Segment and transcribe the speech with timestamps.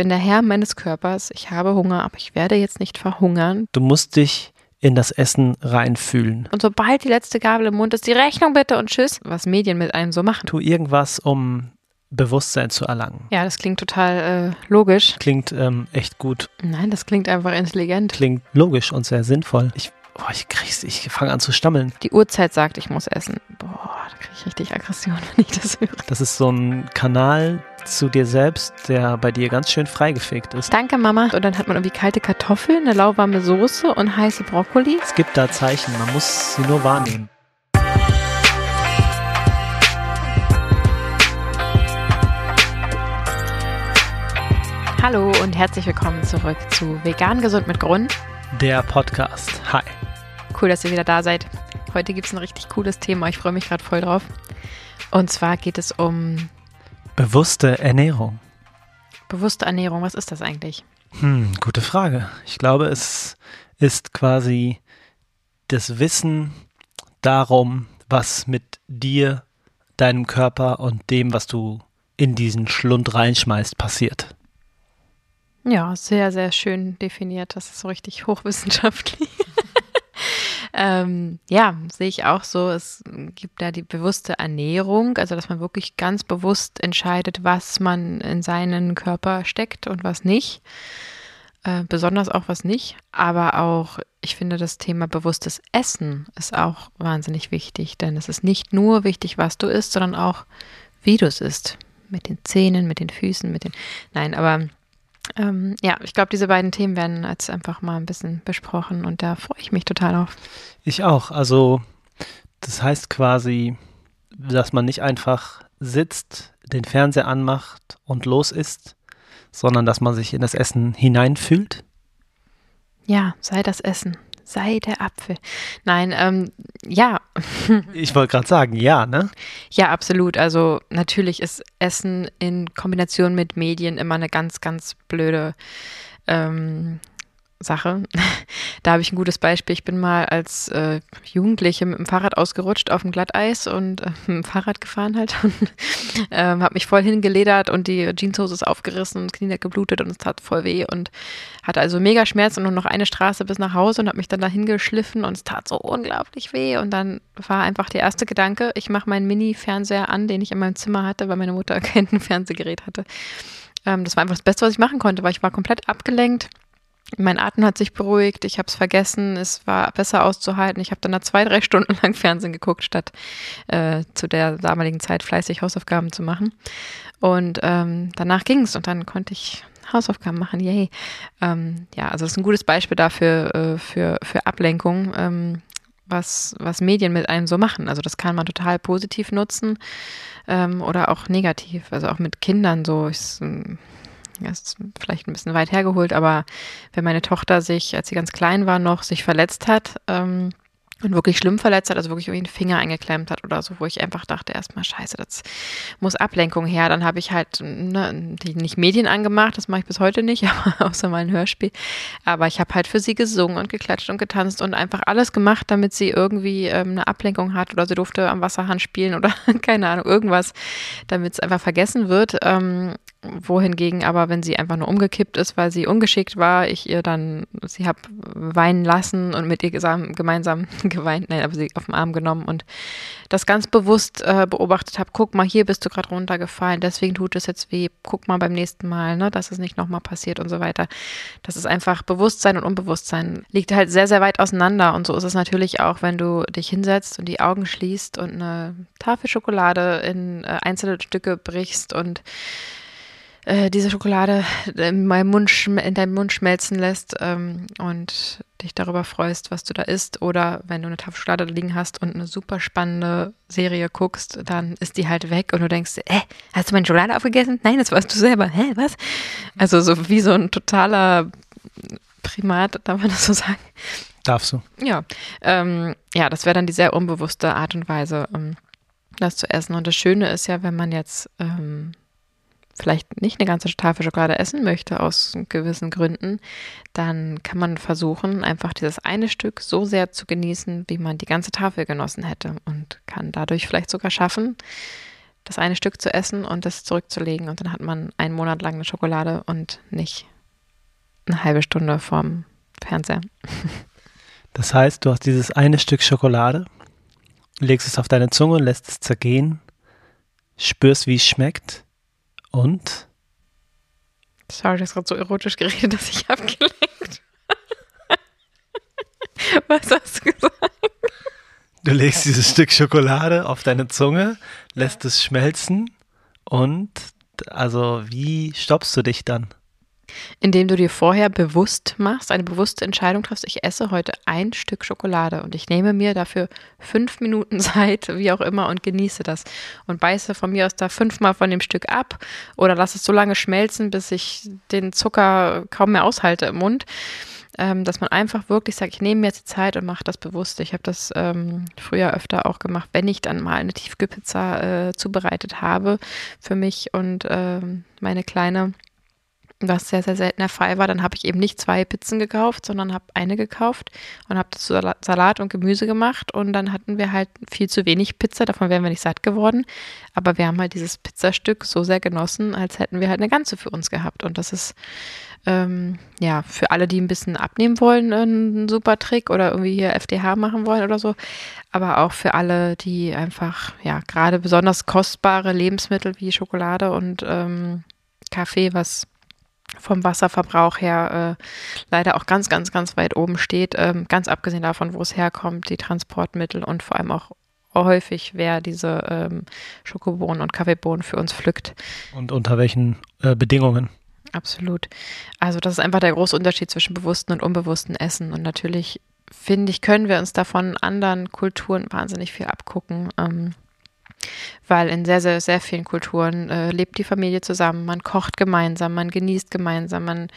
[0.00, 3.66] bin der Herr meines Körpers, ich habe Hunger, aber ich werde jetzt nicht verhungern.
[3.72, 6.48] Du musst dich in das Essen reinfühlen.
[6.52, 9.76] Und sobald die letzte Gabel im Mund ist, die Rechnung bitte und tschüss, was Medien
[9.76, 10.46] mit einem so machen.
[10.46, 11.72] Tu irgendwas, um
[12.08, 13.26] Bewusstsein zu erlangen.
[13.30, 15.16] Ja, das klingt total äh, logisch.
[15.18, 16.48] Klingt ähm, echt gut.
[16.62, 18.14] Nein, das klingt einfach intelligent.
[18.14, 19.70] Klingt logisch und sehr sinnvoll.
[19.74, 21.92] Ich, oh, ich krieg's, ich fange an zu stammeln.
[22.02, 23.36] Die Uhrzeit sagt, ich muss essen.
[23.58, 25.90] Boah, da kriege ich richtig Aggression, wenn ich das höre.
[26.06, 30.72] Das ist so ein Kanal zu dir selbst, der bei dir ganz schön freigefegt ist.
[30.72, 31.30] Danke, Mama.
[31.32, 34.98] Und dann hat man irgendwie kalte Kartoffeln, eine lauwarme Soße und heiße Brokkoli.
[35.02, 37.28] Es gibt da Zeichen, man muss sie nur wahrnehmen.
[45.02, 48.14] Hallo und herzlich willkommen zurück zu Vegan Gesund mit Grund.
[48.60, 49.60] Der Podcast.
[49.72, 49.82] Hi.
[50.60, 51.46] Cool, dass ihr wieder da seid.
[51.94, 53.28] Heute gibt es ein richtig cooles Thema.
[53.28, 54.22] Ich freue mich gerade voll drauf.
[55.10, 56.50] Und zwar geht es um
[57.16, 58.38] Bewusste Ernährung.
[59.28, 60.02] bewusste Ernährung.
[60.02, 60.84] Was ist das eigentlich?
[61.20, 62.28] Hm, gute Frage.
[62.46, 63.36] Ich glaube, es
[63.78, 64.78] ist quasi
[65.68, 66.52] das Wissen
[67.20, 69.44] darum, was mit dir,
[69.96, 71.80] deinem Körper und dem, was du
[72.16, 74.34] in diesen Schlund reinschmeißt, passiert.
[75.64, 77.54] Ja, sehr, sehr schön definiert.
[77.54, 79.28] Das ist so richtig hochwissenschaftlich.
[80.72, 82.70] ähm, ja, sehe ich auch so.
[82.70, 83.02] Es
[83.34, 88.42] gibt da die bewusste Ernährung, also dass man wirklich ganz bewusst entscheidet, was man in
[88.42, 90.62] seinen Körper steckt und was nicht.
[91.62, 92.96] Äh, besonders auch was nicht.
[93.12, 98.44] Aber auch, ich finde, das Thema bewusstes Essen ist auch wahnsinnig wichtig, denn es ist
[98.44, 100.46] nicht nur wichtig, was du isst, sondern auch,
[101.02, 101.76] wie du es isst.
[102.08, 103.72] Mit den Zähnen, mit den Füßen, mit den.
[104.14, 104.68] Nein, aber
[105.36, 109.22] ähm, ja, ich glaube, diese beiden Themen werden jetzt einfach mal ein bisschen besprochen und
[109.22, 110.36] da freue ich mich total auf.
[110.82, 111.30] Ich auch.
[111.30, 111.80] Also,
[112.60, 113.76] das heißt quasi,
[114.36, 118.96] dass man nicht einfach sitzt, den Fernseher anmacht und los isst,
[119.50, 121.84] sondern dass man sich in das Essen hineinfühlt.
[123.06, 124.16] Ja, sei das Essen,
[124.52, 125.36] sei der Apfel.
[125.84, 126.50] Nein, ähm,
[126.86, 127.20] ja,
[127.92, 129.30] Ich wollte gerade sagen, ja, ne?
[129.70, 130.36] ja, absolut.
[130.36, 135.54] Also natürlich ist Essen in Kombination mit Medien immer eine ganz, ganz blöde
[136.26, 137.00] ähm,
[137.60, 138.02] Sache.
[138.82, 139.74] Da habe ich ein gutes Beispiel.
[139.74, 144.10] Ich bin mal als äh, Jugendliche mit dem Fahrrad ausgerutscht auf dem Glatteis und äh,
[144.26, 145.52] mit dem Fahrrad gefahren halt und
[146.30, 150.10] ähm, habe mich voll hingeledert und die Jeanshose ist aufgerissen und das Knie geblutet und
[150.10, 151.10] es tat voll weh und
[151.62, 154.28] hatte also mega Schmerzen und nur noch eine Straße bis nach Hause und habe mich
[154.28, 158.24] dann dahin geschliffen und es tat so unglaublich weh und dann war einfach der erste
[158.24, 161.78] Gedanke, ich mache meinen Mini-Fernseher an, den ich in meinem Zimmer hatte, weil meine Mutter
[161.80, 163.04] kein Fernsehgerät hatte.
[163.84, 166.48] Ähm, das war einfach das Beste, was ich machen konnte, weil ich war komplett abgelenkt.
[167.16, 170.80] Mein Atem hat sich beruhigt, ich habe es vergessen, es war besser auszuhalten.
[170.80, 173.12] Ich habe dann da zwei, drei Stunden lang Fernsehen geguckt, statt
[173.68, 176.54] äh, zu der damaligen Zeit fleißig Hausaufgaben zu machen.
[177.20, 180.90] Und ähm, danach ging es und dann konnte ich Hausaufgaben machen, yay.
[181.40, 185.62] Ähm, ja, also das ist ein gutes Beispiel dafür, äh, für, für Ablenkung, ähm,
[186.06, 187.88] was, was Medien mit einem so machen.
[187.88, 189.78] Also das kann man total positiv nutzen
[190.48, 191.84] ähm, oder auch negativ.
[191.90, 193.08] Also auch mit Kindern so.
[193.08, 193.78] Ich, ähm,
[194.48, 196.44] das ist vielleicht ein bisschen weit hergeholt, aber
[196.92, 200.50] wenn meine Tochter sich, als sie ganz klein war, noch sich verletzt hat ähm,
[201.02, 203.86] und wirklich schlimm verletzt hat, also wirklich irgendwie einen Finger eingeklemmt hat oder so, wo
[203.86, 205.42] ich einfach dachte, erstmal scheiße, das
[205.98, 206.88] muss Ablenkung her.
[206.88, 210.86] Dann habe ich halt ne, nicht Medien angemacht, das mache ich bis heute nicht, aber
[210.90, 211.70] außer mal ein Hörspiel.
[212.24, 215.70] Aber ich habe halt für sie gesungen und geklatscht und getanzt und einfach alles gemacht,
[215.70, 219.88] damit sie irgendwie ähm, eine Ablenkung hat oder sie durfte am Wasserhahn spielen oder keine
[219.88, 220.52] Ahnung, irgendwas,
[221.06, 222.36] damit es einfach vergessen wird.
[222.42, 227.02] Ähm, wohingegen aber, wenn sie einfach nur umgekippt ist, weil sie ungeschickt war, ich ihr
[227.02, 227.98] dann, sie habe
[228.34, 232.64] weinen lassen und mit ihr gemeinsam geweint, nein, aber sie auf den Arm genommen und
[233.28, 237.36] das ganz bewusst äh, beobachtet habe, guck mal, hier bist du gerade runtergefallen, deswegen tut
[237.36, 240.48] es jetzt weh, guck mal beim nächsten Mal, ne, dass es nicht nochmal passiert und
[240.48, 240.88] so weiter.
[241.42, 245.24] Das ist einfach Bewusstsein und Unbewusstsein liegt halt sehr, sehr weit auseinander und so ist
[245.24, 249.98] es natürlich auch, wenn du dich hinsetzt und die Augen schließt und eine Tafel Schokolade
[250.06, 252.22] in äh, einzelne Stücke brichst und
[253.46, 259.04] äh, diese Schokolade in, meinem Mund, in deinem Mund schmelzen lässt ähm, und dich darüber
[259.04, 260.20] freust, was du da isst.
[260.22, 264.40] Oder wenn du eine Tafel Schokolade da liegen hast und eine super spannende Serie guckst,
[264.44, 266.20] dann ist die halt weg und du denkst, äh,
[266.52, 267.60] hast du meine Schokolade aufgegessen?
[267.62, 268.46] Nein, das warst du selber.
[268.46, 268.96] Hä, was?
[269.56, 271.30] Also so wie so ein totaler
[272.22, 273.56] Primat, darf man das so sagen?
[274.24, 274.62] Darfst du.
[274.82, 275.04] Ja,
[275.40, 278.56] ähm, ja, das wäre dann die sehr unbewusste Art und Weise, ähm,
[279.18, 279.74] das zu essen.
[279.74, 281.92] Und das Schöne ist ja, wenn man jetzt ähm,
[282.74, 286.40] vielleicht nicht eine ganze Tafel Schokolade essen möchte aus gewissen Gründen,
[286.92, 291.26] dann kann man versuchen, einfach dieses eine Stück so sehr zu genießen, wie man die
[291.26, 294.56] ganze Tafel genossen hätte und kann dadurch vielleicht sogar schaffen,
[295.44, 297.48] das eine Stück zu essen und das zurückzulegen.
[297.48, 300.26] Und dann hat man einen Monat lang eine Schokolade und nicht
[301.26, 302.44] eine halbe Stunde vorm
[302.82, 303.20] Fernseher.
[304.52, 306.64] Das heißt, du hast dieses eine Stück Schokolade,
[307.60, 309.60] legst es auf deine Zunge, lässt es zergehen,
[310.56, 311.84] spürst, wie es schmeckt
[312.50, 313.08] und.
[314.50, 317.22] Sorry, du hast gerade so erotisch geredet, dass ich abgelenkt.
[319.68, 320.80] Was hast du gesagt?
[321.84, 324.36] Du legst dieses Stück Schokolade auf deine Zunge,
[324.74, 325.90] lässt es schmelzen
[326.44, 326.90] und
[327.46, 329.46] also wie stoppst du dich dann?
[330.40, 334.84] Indem du dir vorher bewusst machst, eine bewusste Entscheidung triffst, ich esse heute ein Stück
[334.84, 336.48] Schokolade und ich nehme mir dafür
[336.78, 339.44] fünf Minuten Zeit, wie auch immer, und genieße das.
[339.86, 342.18] Und beiße von mir aus da fünfmal von dem Stück ab
[342.56, 346.86] oder lass es so lange schmelzen, bis ich den Zucker kaum mehr aushalte im Mund
[347.58, 350.16] ähm, dass man einfach wirklich sagt, ich nehme mir jetzt die Zeit und mache das
[350.16, 350.60] bewusst.
[350.60, 354.92] Ich habe das ähm, früher öfter auch gemacht, wenn ich dann mal eine Tiefkühlpizza äh,
[354.94, 355.98] zubereitet habe
[356.40, 358.72] für mich und ähm, meine Kleine
[359.60, 362.66] was sehr, sehr selten der Fall war, dann habe ich eben nicht zwei Pizzen gekauft,
[362.66, 363.90] sondern habe eine gekauft
[364.28, 364.74] und habe dazu
[365.04, 368.82] Salat und Gemüse gemacht und dann hatten wir halt viel zu wenig Pizza, davon wären
[368.82, 369.66] wir nicht satt geworden,
[370.14, 373.56] aber wir haben halt dieses Pizzastück so sehr genossen, als hätten wir halt eine ganze
[373.56, 374.74] für uns gehabt und das ist
[375.46, 379.94] ähm, ja, für alle, die ein bisschen abnehmen wollen, ein super Trick oder irgendwie hier
[379.94, 381.14] FDH machen wollen oder so.
[381.72, 387.84] Aber auch für alle, die einfach, ja, gerade besonders kostbare Lebensmittel wie Schokolade und ähm,
[388.30, 389.06] Kaffee, was
[389.78, 391.42] vom Wasserverbrauch her äh,
[391.90, 393.74] leider auch ganz, ganz, ganz weit oben steht.
[393.76, 397.30] Ähm, ganz abgesehen davon, wo es herkommt, die Transportmittel und vor allem auch
[397.74, 399.44] häufig, wer diese ähm,
[399.84, 401.74] Schokobohnen und Kaffeebohnen für uns pflückt.
[402.14, 403.88] Und unter welchen äh, Bedingungen?
[404.32, 404.88] Absolut.
[405.38, 408.32] Also das ist einfach der große Unterschied zwischen bewussten und unbewussten Essen.
[408.32, 409.00] Und natürlich,
[409.30, 413.08] finde ich, können wir uns davon anderen Kulturen wahnsinnig viel abgucken.
[413.18, 413.54] Ähm,
[414.70, 418.94] weil in sehr, sehr, sehr vielen Kulturen äh, lebt die Familie zusammen, man kocht gemeinsam,
[418.94, 420.28] man genießt gemeinsam, man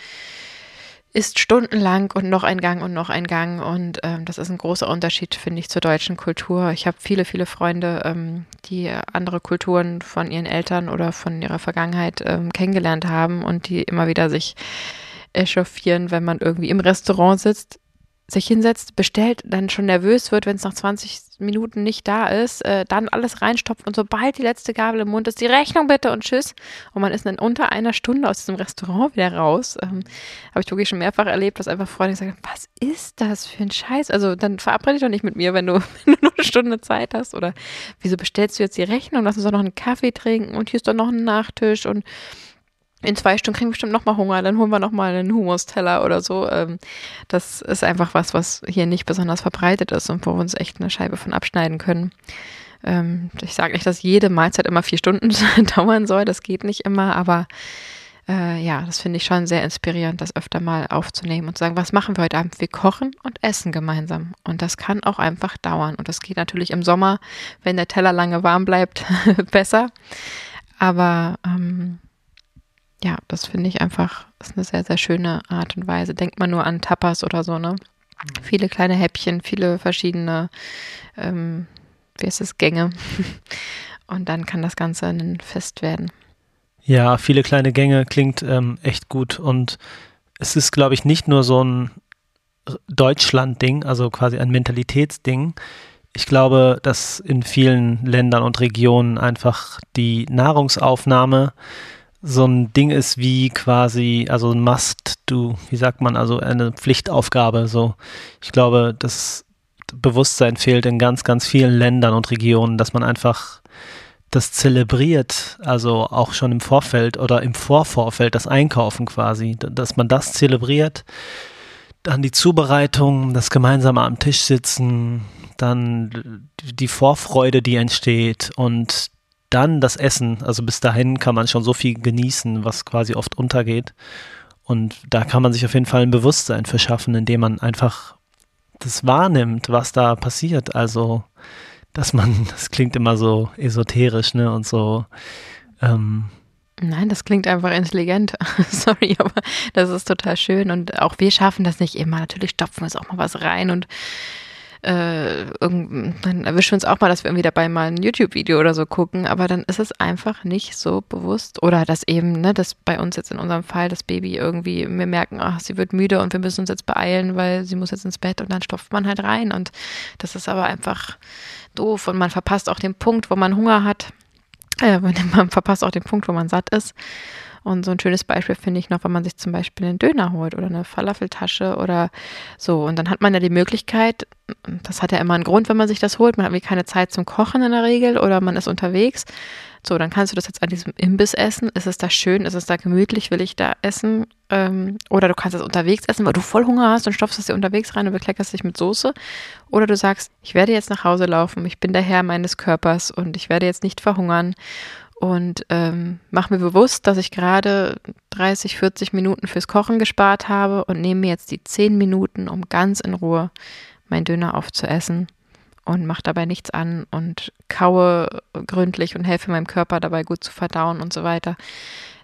[1.13, 3.61] isst stundenlang und noch ein Gang und noch ein Gang.
[3.63, 6.71] Und ähm, das ist ein großer Unterschied, finde ich, zur deutschen Kultur.
[6.71, 11.59] Ich habe viele, viele Freunde, ähm, die andere Kulturen von ihren Eltern oder von ihrer
[11.59, 14.55] Vergangenheit ähm, kennengelernt haben und die immer wieder sich
[15.33, 17.79] echauffieren, wenn man irgendwie im Restaurant sitzt
[18.33, 22.63] sich hinsetzt, bestellt, dann schon nervös wird, wenn es nach 20 Minuten nicht da ist,
[22.65, 26.11] äh, dann alles reinstopft und sobald die letzte Gabel im Mund ist, die Rechnung bitte
[26.11, 26.55] und tschüss.
[26.93, 29.77] Und man ist dann unter einer Stunde aus diesem Restaurant wieder raus.
[29.81, 30.03] Ähm,
[30.51, 33.71] Habe ich wirklich schon mehrfach erlebt, dass einfach Freunde sagen, was ist das für ein
[33.71, 34.11] Scheiß?
[34.11, 35.73] Also dann verabrede dich doch nicht mit mir, wenn du,
[36.05, 37.35] wenn du nur eine Stunde Zeit hast.
[37.35, 37.53] Oder
[38.01, 39.23] wieso bestellst du jetzt die Rechnung?
[39.23, 42.03] Lass uns doch noch einen Kaffee trinken und hier ist doch noch ein Nachtisch und
[43.03, 46.21] in zwei Stunden kriegen wir bestimmt nochmal Hunger, dann holen wir nochmal einen Humusteller oder
[46.21, 46.49] so.
[46.49, 46.79] Ähm,
[47.27, 50.79] das ist einfach was, was hier nicht besonders verbreitet ist und wo wir uns echt
[50.79, 52.11] eine Scheibe von abschneiden können.
[52.83, 55.29] Ähm, ich sage nicht, dass jede Mahlzeit immer vier Stunden
[55.75, 57.47] dauern soll, das geht nicht immer, aber
[58.27, 61.75] äh, ja, das finde ich schon sehr inspirierend, das öfter mal aufzunehmen und zu sagen,
[61.75, 62.59] was machen wir heute Abend?
[62.59, 64.33] Wir kochen und essen gemeinsam.
[64.43, 65.95] Und das kann auch einfach dauern.
[65.95, 67.19] Und das geht natürlich im Sommer,
[67.63, 69.03] wenn der Teller lange warm bleibt,
[69.51, 69.89] besser.
[70.79, 71.99] Aber ähm,
[73.03, 76.13] ja, das finde ich einfach, ist eine sehr, sehr schöne Art und Weise.
[76.13, 77.71] Denkt man nur an Tapas oder so, ne?
[77.73, 78.43] Mhm.
[78.43, 80.49] Viele kleine Häppchen, viele verschiedene,
[81.17, 81.67] ähm,
[82.17, 82.91] wie heißt es, Gänge.
[84.07, 86.11] und dann kann das Ganze ein Fest werden.
[86.85, 89.39] Ja, viele kleine Gänge klingt ähm, echt gut.
[89.39, 89.77] Und
[90.39, 91.91] es ist, glaube ich, nicht nur so ein
[92.87, 95.53] Deutschland-Ding, also quasi ein Mentalitätsding.
[96.15, 101.53] Ich glaube, dass in vielen Ländern und Regionen einfach die Nahrungsaufnahme
[102.25, 106.71] so ein Ding ist wie quasi, also ein Must, du, wie sagt man, also eine
[106.71, 107.67] Pflichtaufgabe.
[107.67, 107.95] So,
[108.41, 109.45] ich glaube, das
[109.93, 113.61] Bewusstsein fehlt in ganz, ganz vielen Ländern und Regionen, dass man einfach
[114.31, 120.07] das zelebriert, also auch schon im Vorfeld oder im Vorvorfeld, das Einkaufen quasi, dass man
[120.07, 121.03] das zelebriert,
[122.03, 125.25] dann die Zubereitung, das gemeinsame am Tisch sitzen,
[125.57, 129.11] dann die Vorfreude, die entsteht und
[129.53, 130.41] dann das Essen.
[130.43, 133.93] Also bis dahin kann man schon so viel genießen, was quasi oft untergeht.
[134.63, 138.15] Und da kann man sich auf jeden Fall ein Bewusstsein für schaffen, indem man einfach
[138.79, 140.75] das wahrnimmt, was da passiert.
[140.75, 141.23] Also,
[141.91, 144.51] dass man, das klingt immer so esoterisch, ne?
[144.51, 145.05] Und so.
[145.81, 146.25] Ähm,
[146.81, 148.33] Nein, das klingt einfach intelligent.
[148.69, 149.41] Sorry, aber
[149.73, 150.71] das ist total schön.
[150.71, 152.19] Und auch wir schaffen das nicht immer.
[152.19, 153.87] Natürlich stopfen wir es auch mal was rein und
[154.83, 158.73] äh, dann erwischen wir uns auch mal, dass wir irgendwie dabei mal ein YouTube-Video oder
[158.73, 161.63] so gucken, aber dann ist es einfach nicht so bewusst.
[161.63, 165.07] Oder dass eben, ne, dass bei uns jetzt in unserem Fall das Baby irgendwie, wir
[165.07, 168.05] merken, ach, sie wird müde und wir müssen uns jetzt beeilen, weil sie muss jetzt
[168.05, 169.51] ins Bett und dann stopft man halt rein.
[169.51, 169.71] Und
[170.19, 171.17] das ist aber einfach
[171.75, 174.13] doof und man verpasst auch den Punkt, wo man Hunger hat
[174.81, 174.99] äh,
[175.35, 176.93] man verpasst auch den Punkt, wo man satt ist.
[177.63, 180.31] Und so ein schönes Beispiel finde ich noch, wenn man sich zum Beispiel einen Döner
[180.31, 182.09] holt oder eine Falafeltasche oder
[182.57, 182.85] so.
[182.85, 184.27] Und dann hat man ja die Möglichkeit,
[184.83, 186.37] das hat ja immer einen Grund, wenn man sich das holt.
[186.37, 189.25] Man hat irgendwie keine Zeit zum Kochen in der Regel oder man ist unterwegs.
[189.85, 191.69] So, dann kannst du das jetzt an diesem Imbiss essen.
[191.73, 192.45] Ist es da schön?
[192.45, 193.31] Ist es da gemütlich?
[193.31, 194.27] Will ich da essen?
[194.49, 197.47] Ähm, oder du kannst es unterwegs essen, weil du voll Hunger hast und stopfst es
[197.47, 199.13] dir unterwegs rein und bekleckerst dich mit Soße.
[199.71, 203.11] Oder du sagst, ich werde jetzt nach Hause laufen, ich bin der Herr meines Körpers
[203.11, 204.55] und ich werde jetzt nicht verhungern
[205.23, 207.95] und ähm, mache mir bewusst, dass ich gerade
[208.31, 212.67] 30, 40 Minuten fürs Kochen gespart habe und nehme mir jetzt die 10 Minuten, um
[212.67, 213.49] ganz in Ruhe
[214.09, 215.27] mein Döner aufzuessen
[215.85, 220.51] und mache dabei nichts an und kaue gründlich und helfe meinem Körper dabei gut zu
[220.51, 221.55] verdauen und so weiter.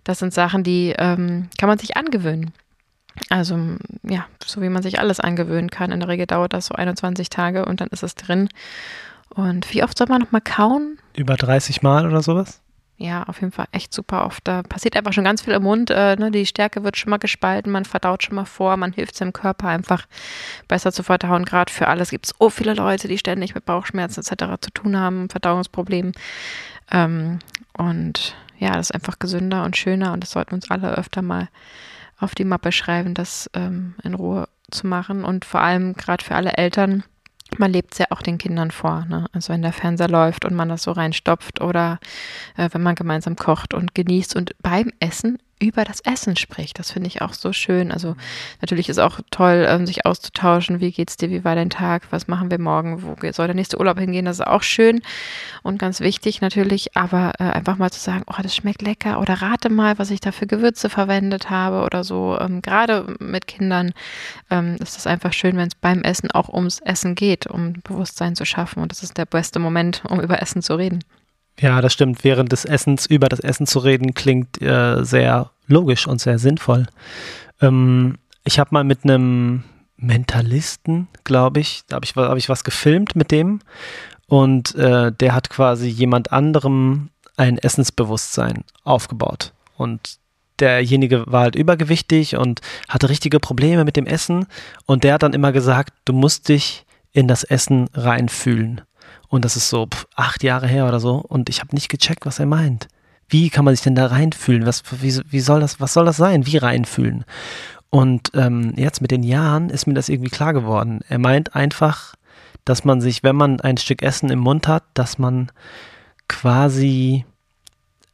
[0.04, 2.52] Das sind Sachen, die ähm, kann man sich angewöhnen.
[3.30, 3.58] Also
[4.04, 5.94] ja, so wie man sich alles angewöhnen kann.
[5.94, 8.50] In der Regel dauert das so 21 Tage und dann ist es drin.
[9.30, 10.98] Und wie oft soll man nochmal kauen?
[11.16, 12.60] Über 30 Mal oder sowas?
[13.02, 14.46] Ja, auf jeden Fall echt super oft.
[14.46, 15.90] Da passiert einfach schon ganz viel im Mund.
[15.90, 16.32] Äh, ne?
[16.32, 19.70] Die Stärke wird schon mal gespalten, man verdaut schon mal vor, man hilft seinem Körper
[19.70, 20.06] einfach
[20.68, 21.46] besser zu verdauen.
[21.46, 24.60] Gerade für alles gibt es so viele Leute, die ständig mit Bauchschmerzen etc.
[24.60, 26.12] zu tun haben, Verdauungsproblemen.
[26.92, 27.40] Ähm,
[27.72, 31.48] und ja, das ist einfach gesünder und schöner und das sollten uns alle öfter mal
[32.20, 35.24] auf die Mappe schreiben, das ähm, in Ruhe zu machen.
[35.24, 37.06] Und vor allem gerade für alle Eltern,
[37.58, 39.06] man lebt es ja auch den Kindern vor.
[39.10, 39.26] Ne?
[39.32, 42.00] Also wenn der Fernseher läuft und man das so reinstopft oder
[42.58, 46.80] äh, wenn man gemeinsam kocht und genießt und beim Essen über das Essen spricht.
[46.80, 47.92] Das finde ich auch so schön.
[47.92, 48.16] Also
[48.62, 50.80] natürlich ist auch toll, ähm, sich auszutauschen.
[50.80, 51.30] Wie geht's dir?
[51.30, 52.04] Wie war dein Tag?
[52.12, 53.04] Was machen wir morgen?
[53.04, 54.26] Wo soll der nächste Urlaub hingehen?
[54.26, 55.02] Das ist auch schön
[55.62, 56.96] und ganz wichtig natürlich.
[56.96, 60.22] Aber äh, einfach mal zu sagen, oh, das schmeckt lecker oder rate mal, was ich
[60.22, 62.38] da für Gewürze verwendet habe oder so.
[62.40, 63.92] Ähm, Gerade mit Kindern
[64.50, 68.36] ähm, ist es einfach schön, wenn es beim Essen auch ums Essen geht, um Bewusstsein
[68.36, 68.82] zu schaffen.
[68.82, 71.04] Und das ist der beste Moment, um über Essen zu reden.
[71.60, 72.24] Ja, das stimmt.
[72.24, 76.88] Während des Essens über das Essen zu reden, klingt äh, sehr logisch und sehr sinnvoll.
[77.62, 79.64] Ähm, ich habe mal mit einem
[79.98, 83.60] Mentalisten, glaube ich, da habe ich, hab ich was gefilmt mit dem
[84.28, 89.54] und äh, der hat quasi jemand anderem ein Essensbewusstsein aufgebaut.
[89.76, 90.18] Und
[90.60, 94.48] derjenige war halt übergewichtig und hatte richtige Probleme mit dem Essen
[94.86, 98.82] und der hat dann immer gesagt, du musst dich in das Essen reinfühlen.
[99.30, 101.16] Und das ist so pff, acht Jahre her oder so.
[101.16, 102.88] Und ich habe nicht gecheckt, was er meint.
[103.30, 104.66] Wie kann man sich denn da reinfühlen?
[104.66, 106.48] Was, wie, wie soll das, was soll das sein?
[106.48, 107.26] Wie reinfühlen?
[107.92, 111.02] Und ähm, jetzt mit den Jahren ist mir das irgendwie klar geworden.
[111.08, 112.16] Er meint einfach,
[112.66, 115.52] dass man sich, wenn man ein Stück Essen im Mund hat, dass man
[116.28, 117.26] quasi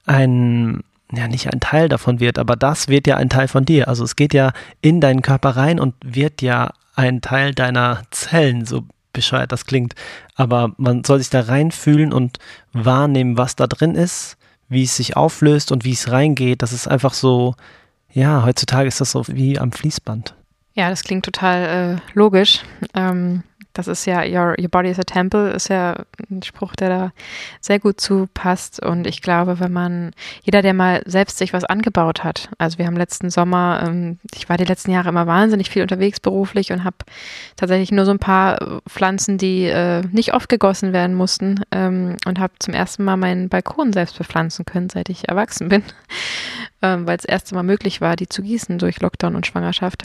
[0.05, 3.87] ein, ja nicht ein Teil davon wird, aber das wird ja ein Teil von dir.
[3.87, 8.65] Also es geht ja in deinen Körper rein und wird ja ein Teil deiner Zellen,
[8.65, 8.83] so
[9.15, 9.95] bescheuert das klingt.
[10.35, 12.37] Aber man soll sich da reinfühlen und
[12.73, 14.37] wahrnehmen, was da drin ist,
[14.69, 16.61] wie es sich auflöst und wie es reingeht.
[16.61, 17.55] Das ist einfach so,
[18.11, 20.35] ja, heutzutage ist das so wie am Fließband.
[20.75, 22.61] Ja, das klingt total äh, logisch.
[22.93, 23.43] Ähm,
[23.75, 25.95] das ist ja, your, your body is a temple, ist ja
[26.31, 27.11] ein Spruch, der da
[27.59, 28.83] sehr gut zu passt.
[28.83, 30.11] Und ich glaube, wenn man,
[30.43, 34.47] jeder, der mal selbst sich was angebaut hat, also wir haben letzten Sommer, ähm, ich
[34.47, 36.97] war die letzten Jahre immer wahnsinnig viel unterwegs beruflich und habe
[37.57, 42.39] tatsächlich nur so ein paar Pflanzen, die äh, nicht oft gegossen werden mussten ähm, und
[42.39, 45.83] habe zum ersten Mal meinen Balkon selbst bepflanzen können, seit ich erwachsen bin,
[46.81, 50.03] weil es das erste Mal möglich war, die zu gießen durch Lockdown und Schwangerschaft.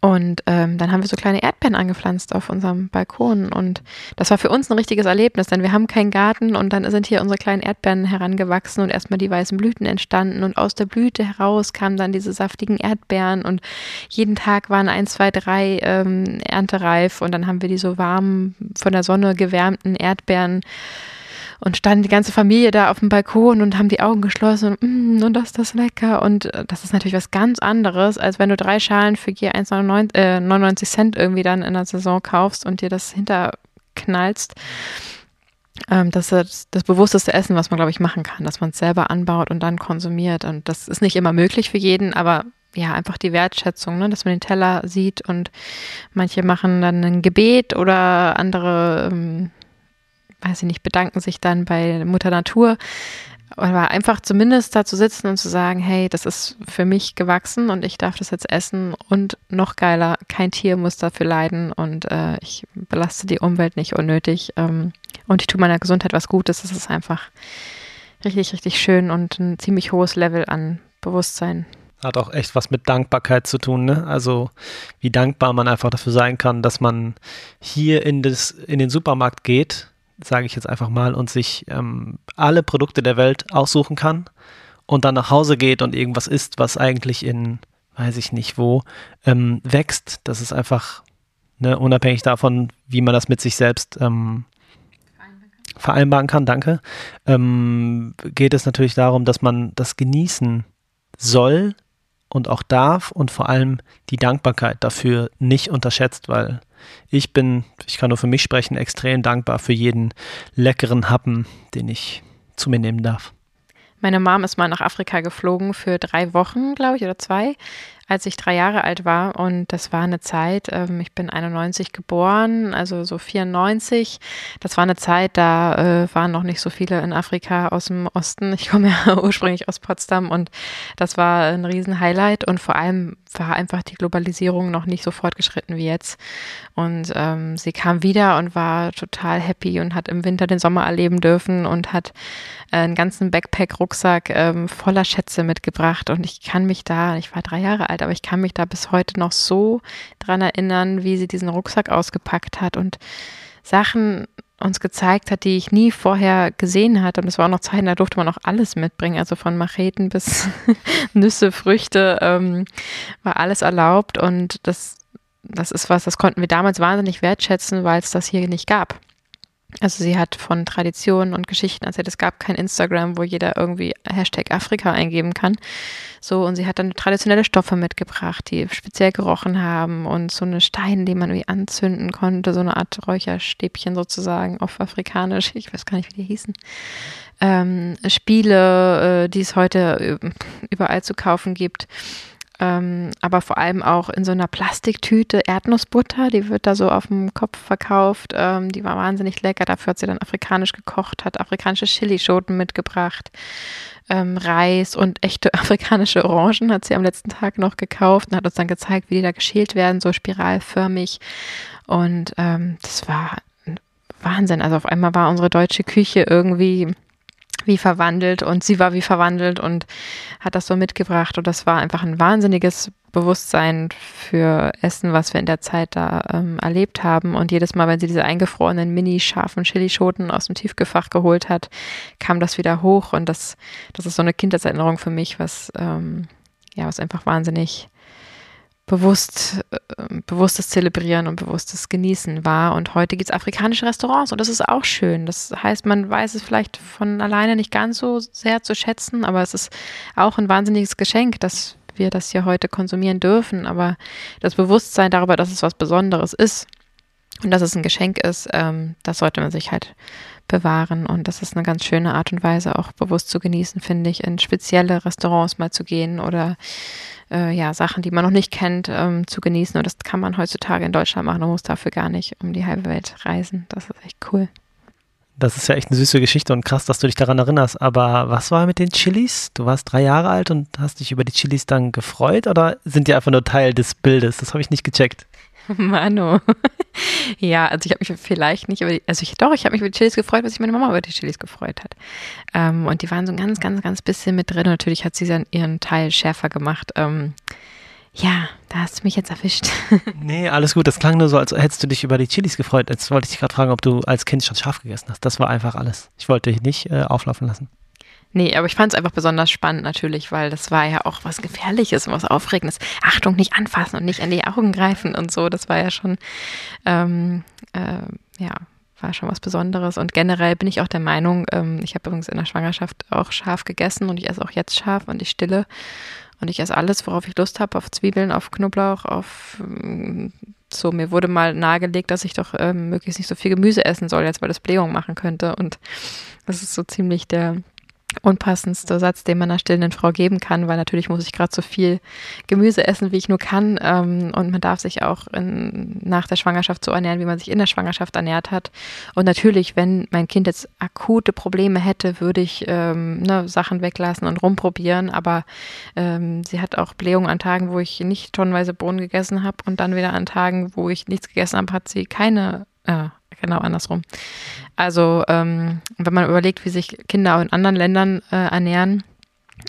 [0.00, 3.52] Und ähm, dann haben wir so kleine Erdbeeren angepflanzt auf unserem Balkon.
[3.52, 3.82] Und
[4.16, 7.06] das war für uns ein richtiges Erlebnis, denn wir haben keinen Garten und dann sind
[7.06, 10.42] hier unsere kleinen Erdbeeren herangewachsen und erstmal die weißen Blüten entstanden.
[10.42, 13.60] Und aus der Blüte heraus kamen dann diese saftigen Erdbeeren und
[14.08, 17.20] jeden Tag waren ein, zwei, drei ähm, erntereif.
[17.20, 20.60] Und dann haben wir die so warm von der Sonne gewärmten Erdbeeren
[21.60, 24.82] und standen die ganze Familie da auf dem Balkon und haben die Augen geschlossen und,
[24.82, 26.22] mm, und das ist das lecker.
[26.22, 29.50] Und äh, das ist natürlich was ganz anderes, als wenn du drei Schalen für je
[29.50, 34.54] 1,99 äh, 99 Cent irgendwie dann in der Saison kaufst und dir das hinterknallst.
[35.90, 38.78] Ähm, das ist das bewussteste Essen, was man, glaube ich, machen kann, dass man es
[38.78, 40.44] selber anbaut und dann konsumiert.
[40.44, 44.24] Und das ist nicht immer möglich für jeden, aber ja, einfach die Wertschätzung, ne, dass
[44.24, 45.50] man den Teller sieht und
[46.14, 49.50] manche machen dann ein Gebet oder andere ähm,
[50.42, 52.76] weiß ich nicht, bedanken sich dann bei Mutter Natur.
[53.56, 57.68] Aber einfach zumindest da zu sitzen und zu sagen, hey, das ist für mich gewachsen
[57.68, 62.10] und ich darf das jetzt essen und noch geiler, kein Tier muss dafür leiden und
[62.10, 64.92] äh, ich belaste die Umwelt nicht unnötig ähm,
[65.26, 66.62] und ich tue meiner Gesundheit was Gutes.
[66.62, 67.28] Das ist einfach
[68.24, 71.66] richtig, richtig schön und ein ziemlich hohes Level an Bewusstsein.
[72.02, 74.06] Hat auch echt was mit Dankbarkeit zu tun, ne?
[74.06, 74.50] Also
[75.00, 77.14] wie dankbar man einfach dafür sein kann, dass man
[77.60, 79.89] hier in, das, in den Supermarkt geht
[80.24, 84.26] sage ich jetzt einfach mal, und sich ähm, alle Produkte der Welt aussuchen kann
[84.86, 87.58] und dann nach Hause geht und irgendwas isst, was eigentlich in,
[87.96, 88.82] weiß ich nicht wo,
[89.24, 90.20] ähm, wächst.
[90.24, 91.02] Das ist einfach
[91.58, 94.44] ne, unabhängig davon, wie man das mit sich selbst ähm,
[95.76, 96.80] vereinbaren kann, danke,
[97.26, 100.64] ähm, geht es natürlich darum, dass man das genießen
[101.16, 101.74] soll
[102.32, 106.60] und auch darf und vor allem die Dankbarkeit dafür nicht unterschätzt, weil
[107.10, 110.14] ich bin, ich kann nur für mich sprechen, extrem dankbar für jeden
[110.54, 112.22] leckeren Happen, den ich
[112.56, 113.32] zu mir nehmen darf.
[114.00, 117.56] Meine Mom ist mal nach Afrika geflogen für drei Wochen, glaube ich, oder zwei
[118.10, 119.38] als ich drei Jahre alt war.
[119.38, 124.18] Und das war eine Zeit, ähm, ich bin 91 geboren, also so 94.
[124.58, 128.08] Das war eine Zeit, da äh, waren noch nicht so viele in Afrika aus dem
[128.12, 128.52] Osten.
[128.52, 130.50] Ich komme ja ursprünglich aus Potsdam und
[130.96, 132.48] das war ein Riesenhighlight.
[132.48, 136.18] Und vor allem war einfach die Globalisierung noch nicht so fortgeschritten wie jetzt.
[136.74, 140.84] Und ähm, sie kam wieder und war total happy und hat im Winter den Sommer
[140.84, 142.12] erleben dürfen und hat
[142.72, 146.10] äh, einen ganzen Backpack-Rucksack ähm, voller Schätze mitgebracht.
[146.10, 148.54] Und ich kann mich da, ich war drei Jahre alt, alt, aber ich kann mich
[148.54, 149.80] da bis heute noch so
[150.18, 152.98] dran erinnern, wie sie diesen Rucksack ausgepackt hat und
[153.62, 154.26] Sachen
[154.58, 157.22] uns gezeigt hat, die ich nie vorher gesehen hatte.
[157.22, 160.10] Und es war auch noch Zeiten, da durfte man auch alles mitbringen, also von Macheten
[160.10, 160.48] bis
[161.14, 162.66] Nüsse, Früchte, ähm,
[163.22, 164.18] war alles erlaubt.
[164.18, 164.98] Und das,
[165.42, 169.00] das ist was, das konnten wir damals wahnsinnig wertschätzen, weil es das hier nicht gab.
[169.78, 172.08] Also sie hat von Traditionen und Geschichten erzählt.
[172.08, 175.56] Es gab kein Instagram, wo jeder irgendwie Hashtag Afrika eingeben kann.
[176.20, 180.60] So, und sie hat dann traditionelle Stoffe mitgebracht, die speziell gerochen haben und so eine
[180.60, 185.52] Steine, die man irgendwie anzünden konnte, so eine Art Räucherstäbchen sozusagen auf Afrikanisch.
[185.54, 186.52] Ich weiß gar nicht, wie die hießen.
[187.40, 190.18] Ähm, Spiele, äh, die es heute
[190.68, 191.86] überall zu kaufen gibt
[192.60, 197.06] ähm, aber vor allem auch in so einer Plastiktüte Erdnussbutter, die wird da so auf
[197.06, 198.34] dem Kopf verkauft.
[198.36, 199.64] Ähm, die war wahnsinnig lecker.
[199.64, 203.30] Dafür hat sie dann afrikanisch gekocht, hat afrikanische Chilischoten mitgebracht.
[204.10, 208.44] Ähm, Reis und echte afrikanische Orangen hat sie am letzten Tag noch gekauft und hat
[208.44, 211.18] uns dann gezeigt, wie die da geschält werden, so spiralförmig.
[211.86, 213.38] Und ähm, das war
[214.22, 214.60] Wahnsinn.
[214.60, 216.94] Also auf einmal war unsere deutsche Küche irgendwie
[217.66, 219.86] wie verwandelt und sie war wie verwandelt und
[220.40, 225.40] hat das so mitgebracht und das war einfach ein wahnsinniges Bewusstsein für Essen, was wir
[225.40, 227.34] in der Zeit da ähm, erlebt haben.
[227.34, 231.70] Und jedes Mal, wenn sie diese eingefrorenen mini scharfen Chilischoten aus dem Tiefgefach geholt hat,
[232.20, 233.12] kam das wieder hoch.
[233.12, 233.56] Und das,
[233.94, 236.28] das ist so eine Kindheitserinnerung für mich, was ähm,
[236.74, 237.88] ja, was einfach wahnsinnig
[238.90, 242.74] bewusst, äh, bewusstes Zelebrieren und bewusstes Genießen war.
[242.74, 245.26] Und heute gibt es afrikanische Restaurants und das ist auch schön.
[245.26, 249.42] Das heißt, man weiß es vielleicht von alleine nicht ganz so sehr zu schätzen, aber
[249.42, 249.72] es ist
[250.16, 253.64] auch ein wahnsinniges Geschenk, dass wir das hier heute konsumieren dürfen.
[253.64, 253.96] Aber
[254.40, 256.66] das Bewusstsein darüber, dass es was Besonderes ist
[257.44, 259.94] und dass es ein Geschenk ist, ähm, das sollte man sich halt
[260.50, 261.06] bewahren.
[261.06, 264.24] Und das ist eine ganz schöne Art und Weise, auch bewusst zu genießen, finde ich,
[264.24, 266.56] in spezielle Restaurants mal zu gehen oder
[267.30, 269.78] äh, ja, Sachen, die man noch nicht kennt, ähm, zu genießen.
[269.78, 271.40] Und das kann man heutzutage in Deutschland machen.
[271.40, 273.66] Man muss dafür gar nicht um die halbe Welt reisen.
[273.68, 274.48] Das ist echt cool.
[275.38, 277.80] Das ist ja echt eine süße Geschichte und krass, dass du dich daran erinnerst.
[277.80, 279.50] Aber was war mit den Chilis?
[279.54, 283.08] Du warst drei Jahre alt und hast dich über die Chilis dann gefreut oder sind
[283.08, 284.36] die einfach nur Teil des Bildes?
[284.36, 285.26] Das habe ich nicht gecheckt.
[285.76, 286.40] Mano.
[287.38, 289.80] ja, also ich habe mich vielleicht nicht über die, also ich doch, ich habe mich
[289.80, 291.94] über die Chilis gefreut, was sich meine Mama über die Chilis gefreut hat.
[292.54, 294.66] Ähm, und die waren so ein ganz, ganz, ganz bisschen mit drin.
[294.66, 296.92] Und natürlich hat sie dann ihren Teil schärfer gemacht.
[296.96, 297.34] Ähm,
[298.12, 299.68] ja, da hast du mich jetzt erwischt.
[300.20, 300.86] nee, alles gut.
[300.86, 302.90] Das klang nur so, als hättest du dich über die Chilis gefreut.
[302.90, 305.24] Jetzt wollte ich dich gerade fragen, ob du als Kind schon scharf gegessen hast.
[305.24, 306.10] Das war einfach alles.
[306.18, 307.68] Ich wollte dich nicht äh, auflaufen lassen.
[308.32, 311.42] Nee, aber ich fand es einfach besonders spannend natürlich, weil das war ja auch was
[311.42, 312.78] Gefährliches und was Aufregendes.
[313.02, 315.48] Achtung, nicht anfassen und nicht an die Augen greifen und so.
[315.48, 316.16] Das war ja schon,
[316.86, 318.02] ähm, äh,
[318.38, 318.54] ja,
[319.00, 319.98] war schon was Besonderes.
[319.98, 323.32] Und generell bin ich auch der Meinung, ähm, ich habe übrigens in der Schwangerschaft auch
[323.32, 325.66] scharf gegessen und ich esse auch jetzt scharf und ich stille.
[326.40, 330.32] Und ich esse alles, worauf ich Lust habe, auf Zwiebeln, auf Knoblauch, auf ähm,
[330.72, 334.08] so, mir wurde mal nahegelegt, dass ich doch ähm, möglichst nicht so viel Gemüse essen
[334.08, 335.56] soll, jetzt weil das Blähung machen könnte.
[335.56, 335.80] Und
[336.46, 337.56] das ist so ziemlich der
[338.22, 341.62] unpassendste Satz, den man einer stillenden Frau geben kann, weil natürlich muss ich gerade so
[341.62, 342.00] viel
[342.46, 343.78] Gemüse essen, wie ich nur kann.
[343.80, 347.50] Ähm, und man darf sich auch in, nach der Schwangerschaft so ernähren, wie man sich
[347.50, 348.70] in der Schwangerschaft ernährt hat.
[349.14, 354.26] Und natürlich, wenn mein Kind jetzt akute Probleme hätte, würde ich ähm, ne, Sachen weglassen
[354.26, 355.10] und rumprobieren.
[355.10, 355.44] Aber
[355.96, 359.80] ähm, sie hat auch Blähungen an Tagen, wo ich nicht tonnenweise Bohnen gegessen habe und
[359.80, 363.08] dann wieder an Tagen, wo ich nichts gegessen habe, hat sie keine äh,
[363.40, 364.02] genau andersrum.
[364.76, 369.02] Also ähm, wenn man überlegt, wie sich Kinder auch in anderen Ländern äh, ernähren,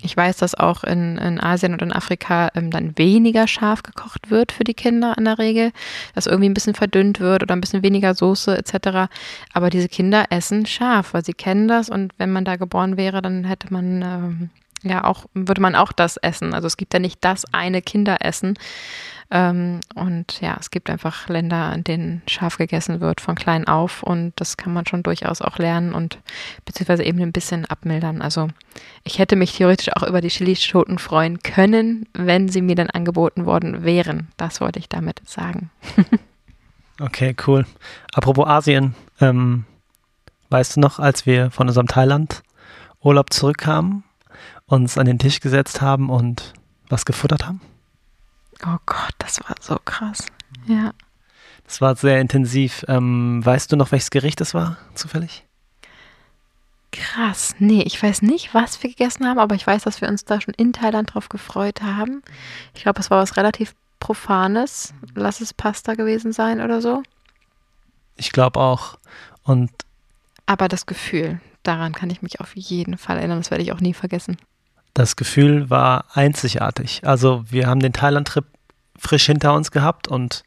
[0.04, 4.32] Ich weiß, dass auch in, in Asien und in Afrika ähm, dann weniger scharf gekocht
[4.32, 5.72] wird für die Kinder in der Regel,
[6.16, 9.12] dass irgendwie ein bisschen verdünnt wird oder ein bisschen weniger Soße etc.
[9.54, 13.22] Aber diese Kinder essen scharf, weil sie kennen das und wenn man da geboren wäre,
[13.22, 14.50] dann hätte man ähm,
[14.84, 16.54] ja auch, würde man auch das essen.
[16.54, 18.58] Also es gibt ja nicht das eine Kinderessen,
[19.34, 24.34] und ja, es gibt einfach Länder, in denen scharf gegessen wird von klein auf und
[24.36, 26.20] das kann man schon durchaus auch lernen und
[26.66, 28.22] beziehungsweise eben ein bisschen abmildern.
[28.22, 28.50] Also
[29.06, 33.46] ich hätte mich theoretisch auch über die Chilischoten freuen können, wenn sie mir dann angeboten
[33.46, 34.28] worden wären.
[34.36, 35.70] Das wollte ich damit sagen.
[37.00, 37.66] okay, cool.
[38.14, 39.64] Apropos Asien, ähm,
[40.50, 44.04] weißt du noch, als wir von unserem Thailand-Urlaub zurückkamen,
[44.66, 46.52] uns an den Tisch gesetzt haben und
[46.90, 47.62] was gefuttert haben?
[48.66, 50.26] Oh Gott, das war so krass.
[50.66, 50.92] Ja.
[51.66, 52.84] Das war sehr intensiv.
[52.88, 55.46] Ähm, weißt du noch, welches Gericht das war, zufällig?
[56.92, 57.56] Krass.
[57.60, 60.42] Nee, ich weiß nicht, was wir gegessen haben, aber ich weiß, dass wir uns da
[60.42, 62.22] schon in Thailand drauf gefreut haben.
[62.74, 64.94] Ich glaube, es war was relativ Profanes.
[65.16, 67.04] Lass es Pasta gewesen sein oder so.
[68.18, 68.98] Ich glaube auch.
[69.44, 69.72] Und
[70.46, 73.40] aber das Gefühl, daran kann ich mich auf jeden Fall erinnern.
[73.40, 74.38] Das werde ich auch nie vergessen.
[74.94, 77.02] Das Gefühl war einzigartig.
[77.06, 78.46] Also wir haben den Thailand-Trip
[78.98, 80.44] frisch hinter uns gehabt und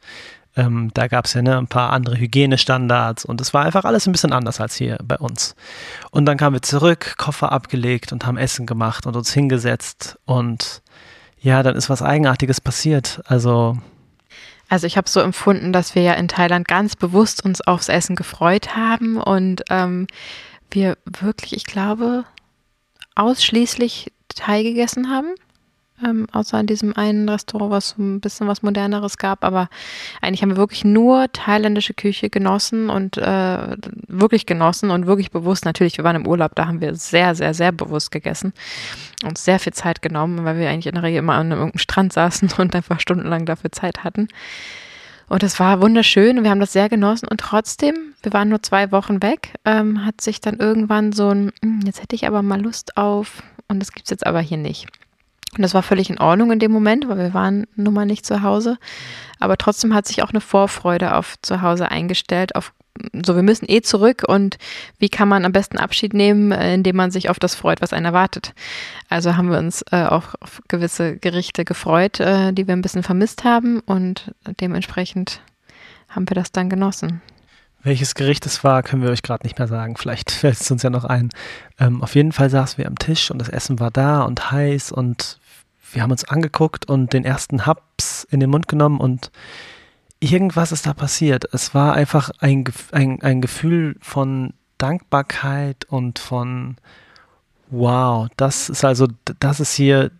[0.57, 4.07] ähm, da gab es ja ne, ein paar andere Hygienestandards und es war einfach alles
[4.07, 5.57] ein bisschen anders als hier bei uns.
[6.11, 10.83] Und dann kamen wir zurück, Koffer abgelegt und haben Essen gemacht und uns hingesetzt und
[11.41, 13.21] ja, dann ist was Eigenartiges passiert.
[13.27, 13.77] Also
[14.69, 18.17] also ich habe so empfunden, dass wir ja in Thailand ganz bewusst uns aufs Essen
[18.17, 20.07] gefreut haben und ähm,
[20.71, 22.25] wir wirklich, ich glaube,
[23.15, 25.35] ausschließlich Thai gegessen haben.
[26.05, 29.45] Ähm, außer in diesem einen Restaurant, was so ein bisschen was Moderneres gab.
[29.45, 29.69] Aber
[30.21, 33.77] eigentlich haben wir wirklich nur thailändische Küche genossen und äh,
[34.09, 35.65] wirklich genossen und wirklich bewusst.
[35.65, 38.53] Natürlich, wir waren im Urlaub, da haben wir sehr, sehr, sehr bewusst gegessen
[39.25, 42.13] und sehr viel Zeit genommen, weil wir eigentlich in der Regel immer an irgendeinem Strand
[42.13, 44.27] saßen und einfach stundenlang dafür Zeit hatten.
[45.29, 47.29] Und es war wunderschön und wir haben das sehr genossen.
[47.29, 51.53] Und trotzdem, wir waren nur zwei Wochen weg, ähm, hat sich dann irgendwann so ein,
[51.63, 54.59] hm, jetzt hätte ich aber mal Lust auf und das gibt es jetzt aber hier
[54.59, 54.87] nicht.
[55.57, 58.27] Und das war völlig in Ordnung in dem Moment, weil wir waren nun mal nicht
[58.27, 58.77] zu Hause.
[59.39, 62.73] Aber trotzdem hat sich auch eine Vorfreude auf zu Hause eingestellt, auf
[63.25, 64.57] so, wir müssen eh zurück und
[64.99, 67.93] wie kann man am besten Abschied nehmen, äh, indem man sich auf das freut, was
[67.93, 68.55] einen erwartet.
[69.09, 73.03] Also haben wir uns äh, auch auf gewisse Gerichte gefreut, äh, die wir ein bisschen
[73.03, 75.41] vermisst haben und dementsprechend
[76.09, 77.21] haben wir das dann genossen.
[77.83, 79.97] Welches Gericht es war, können wir euch gerade nicht mehr sagen.
[79.97, 81.31] Vielleicht fällt es uns ja noch ein.
[81.79, 84.93] Ähm, auf jeden Fall saßen wir am Tisch und das Essen war da und heiß
[84.93, 85.39] und
[85.93, 89.31] wir haben uns angeguckt und den ersten Haps in den Mund genommen und
[90.25, 91.47] irgendwas ist da passiert.
[91.53, 96.77] Es war einfach ein, ein, ein Gefühl von Dankbarkeit und von
[97.71, 99.09] wow, das ist also,
[99.41, 100.11] das ist hier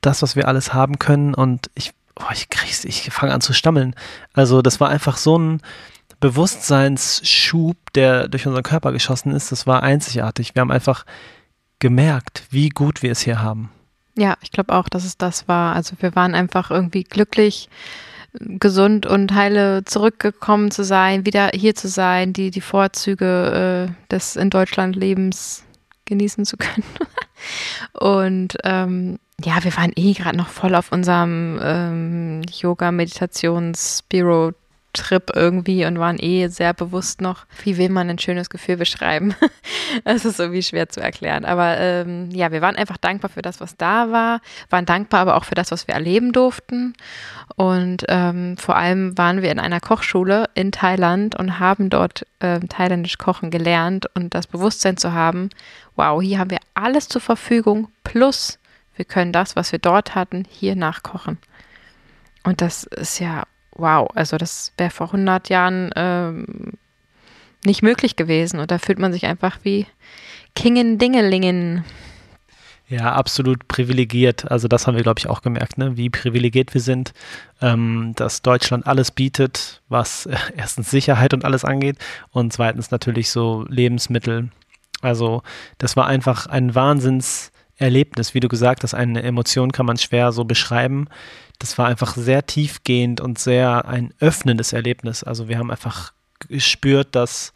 [0.00, 3.52] das, was wir alles haben können und ich, oh, ich krieg's, ich fange an zu
[3.52, 3.94] stammeln.
[4.32, 5.60] Also das war einfach so ein,
[6.24, 10.54] Bewusstseinsschub, der durch unseren Körper geschossen ist, das war einzigartig.
[10.54, 11.04] Wir haben einfach
[11.80, 13.70] gemerkt, wie gut wir es hier haben.
[14.16, 15.74] Ja, ich glaube auch, dass es das war.
[15.74, 17.68] Also wir waren einfach irgendwie glücklich,
[18.40, 24.36] gesund und heile zurückgekommen zu sein, wieder hier zu sein, die, die Vorzüge äh, des
[24.36, 25.64] in Deutschland Lebens
[26.04, 26.84] genießen zu können.
[27.92, 34.52] und ähm, ja, wir waren eh gerade noch voll auf unserem ähm, Yoga-Meditations-Spiro
[34.94, 39.34] Trip irgendwie und waren eh sehr bewusst noch, wie will man ein schönes Gefühl beschreiben.
[40.04, 41.44] das ist irgendwie schwer zu erklären.
[41.44, 45.36] Aber ähm, ja, wir waren einfach dankbar für das, was da war, waren dankbar aber
[45.36, 46.94] auch für das, was wir erleben durften.
[47.56, 52.60] Und ähm, vor allem waren wir in einer Kochschule in Thailand und haben dort äh,
[52.60, 55.50] thailändisch kochen gelernt und das Bewusstsein zu haben,
[55.96, 58.58] wow, hier haben wir alles zur Verfügung, plus
[58.96, 61.38] wir können das, was wir dort hatten, hier nachkochen.
[62.44, 66.72] Und das ist ja wow, also das wäre vor 100 Jahren ähm,
[67.64, 68.60] nicht möglich gewesen.
[68.60, 69.86] Und da fühlt man sich einfach wie
[70.54, 71.84] Kingen Dingelingen.
[72.86, 74.50] Ja, absolut privilegiert.
[74.50, 75.96] Also das haben wir, glaube ich, auch gemerkt, ne?
[75.96, 77.14] wie privilegiert wir sind,
[77.62, 81.96] ähm, dass Deutschland alles bietet, was äh, erstens Sicherheit und alles angeht
[82.30, 84.50] und zweitens natürlich so Lebensmittel.
[85.00, 85.42] Also
[85.78, 86.74] das war einfach ein
[87.78, 91.08] Wahnsinnserlebnis, wie du gesagt hast, eine Emotion kann man schwer so beschreiben
[91.58, 95.22] das war einfach sehr tiefgehend und sehr ein öffnendes Erlebnis.
[95.22, 96.12] Also wir haben einfach
[96.48, 97.52] gespürt, dass,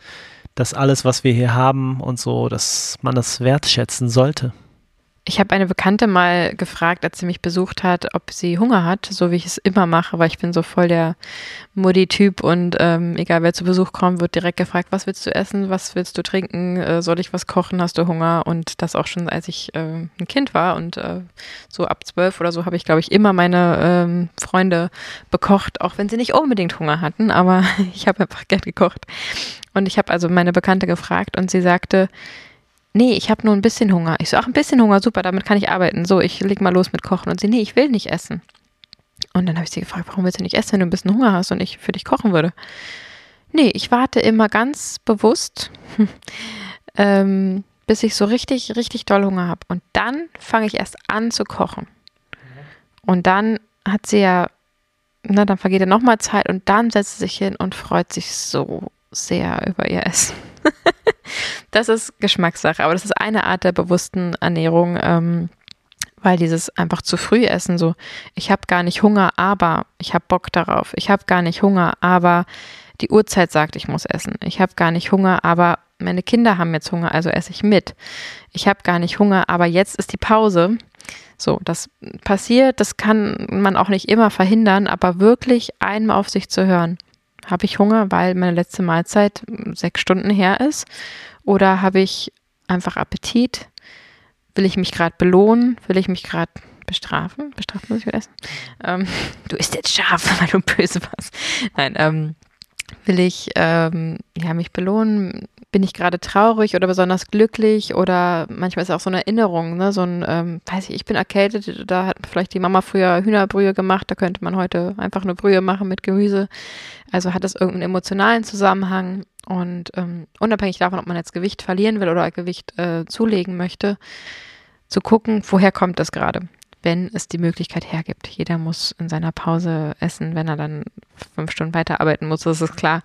[0.55, 4.53] dass alles, was wir hier haben und so, dass man das wertschätzen sollte.
[5.29, 9.05] Ich habe eine Bekannte mal gefragt, als sie mich besucht hat, ob sie Hunger hat,
[9.05, 11.17] so wie ich es immer mache, weil ich bin so voll der
[11.75, 15.69] Mutti-Typ und ähm, egal wer zu Besuch kommt, wird direkt gefragt, was willst du essen,
[15.69, 18.45] was willst du trinken, äh, soll ich was kochen, hast du Hunger?
[18.47, 21.21] Und das auch schon, als ich äh, ein Kind war und äh,
[21.69, 24.89] so ab zwölf oder so habe ich, glaube ich, immer meine ähm, Freunde
[25.31, 27.65] bekocht, auch wenn sie nicht unbedingt Hunger hatten, aber
[27.95, 29.05] ich habe einfach gern gekocht.
[29.75, 32.09] Und ich habe also meine Bekannte gefragt und sie sagte,
[32.93, 34.17] nee, ich habe nur ein bisschen Hunger.
[34.21, 36.05] Ich so, ach, ein bisschen Hunger, super, damit kann ich arbeiten.
[36.05, 37.31] So, ich leg mal los mit Kochen.
[37.31, 38.43] Und sie, nee, ich will nicht essen.
[39.35, 41.15] Und dann habe ich sie gefragt, warum willst du nicht essen, wenn du ein bisschen
[41.15, 42.53] Hunger hast und ich für dich kochen würde?
[43.53, 45.71] Nee, ich warte immer ganz bewusst,
[46.97, 49.61] ähm, bis ich so richtig, richtig doll Hunger habe.
[49.69, 51.87] Und dann fange ich erst an zu kochen.
[53.07, 54.51] Und dann hat sie ja,
[55.23, 58.35] na, dann vergeht ja nochmal Zeit und dann setzt sie sich hin und freut sich
[58.35, 60.35] so sehr über ihr Essen.
[61.71, 65.49] das ist Geschmackssache, aber das ist eine Art der bewussten Ernährung, ähm,
[66.23, 67.95] weil dieses einfach zu früh essen, so,
[68.35, 70.93] ich habe gar nicht Hunger, aber ich habe Bock darauf.
[70.97, 72.45] Ich habe gar nicht Hunger, aber
[73.01, 74.35] die Uhrzeit sagt, ich muss essen.
[74.43, 77.95] Ich habe gar nicht Hunger, aber meine Kinder haben jetzt Hunger, also esse ich mit.
[78.53, 80.79] Ich habe gar nicht Hunger, aber jetzt ist die Pause.
[81.37, 81.89] So, das
[82.25, 86.99] passiert, das kann man auch nicht immer verhindern, aber wirklich einmal auf sich zu hören.
[87.49, 90.87] Habe ich Hunger, weil meine letzte Mahlzeit sechs Stunden her ist?
[91.45, 92.33] Oder habe ich
[92.67, 93.69] einfach Appetit?
[94.55, 95.79] Will ich mich gerade belohnen?
[95.87, 96.53] Will ich mich gerade
[96.87, 97.51] bestrafen?
[97.57, 98.33] Bestrafen muss ich wieder essen.
[98.85, 99.07] Ähm,
[99.49, 101.35] du isst jetzt scharf, weil du böse warst.
[101.77, 102.35] Nein, ähm,
[103.05, 105.49] will ich ähm, ja, mich belohnen?
[105.71, 109.93] Bin ich gerade traurig oder besonders glücklich oder manchmal ist auch so eine Erinnerung, ne?
[109.93, 113.75] so ein, ähm, weiß ich, ich bin erkältet, da hat vielleicht die Mama früher Hühnerbrühe
[113.75, 116.49] gemacht, da könnte man heute einfach eine Brühe machen mit Gemüse.
[117.13, 122.01] Also hat das irgendeinen emotionalen Zusammenhang und ähm, unabhängig davon, ob man jetzt Gewicht verlieren
[122.01, 123.99] will oder Gewicht äh, zulegen möchte,
[124.89, 126.49] zu gucken, woher kommt das gerade
[126.83, 128.29] wenn es die Möglichkeit hergibt.
[128.29, 130.85] Jeder muss in seiner Pause essen, wenn er dann
[131.35, 133.03] fünf Stunden weiterarbeiten muss, das ist klar.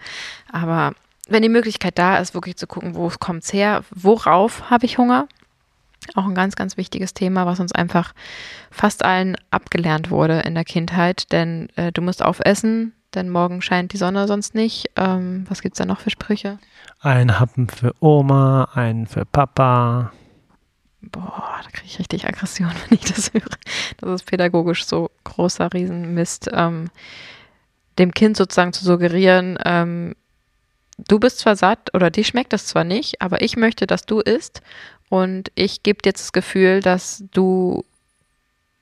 [0.52, 0.94] Aber
[1.28, 4.98] wenn die Möglichkeit da ist, wirklich zu gucken, wo kommt es her, worauf habe ich
[4.98, 5.28] Hunger?
[6.16, 8.14] Auch ein ganz, ganz wichtiges Thema, was uns einfach
[8.72, 11.32] fast allen abgelernt wurde in der Kindheit.
[11.32, 14.90] Denn äh, du musst aufessen, denn morgen scheint die Sonne sonst nicht.
[14.98, 16.60] Ähm, was gibt es da noch für Sprüche?
[17.00, 20.12] Ein Happen für Oma, einen für Papa.
[21.02, 23.44] Boah, da kriege ich richtig Aggression, wenn ich das höre.
[23.98, 26.50] Das ist pädagogisch so großer Riesenmist.
[26.52, 26.90] Ähm,
[27.98, 30.16] dem Kind sozusagen zu suggerieren, ähm,
[31.08, 34.20] du bist zwar satt oder dir schmeckt das zwar nicht, aber ich möchte, dass du
[34.20, 34.62] isst
[35.10, 37.84] und ich gebe dir jetzt das Gefühl, dass du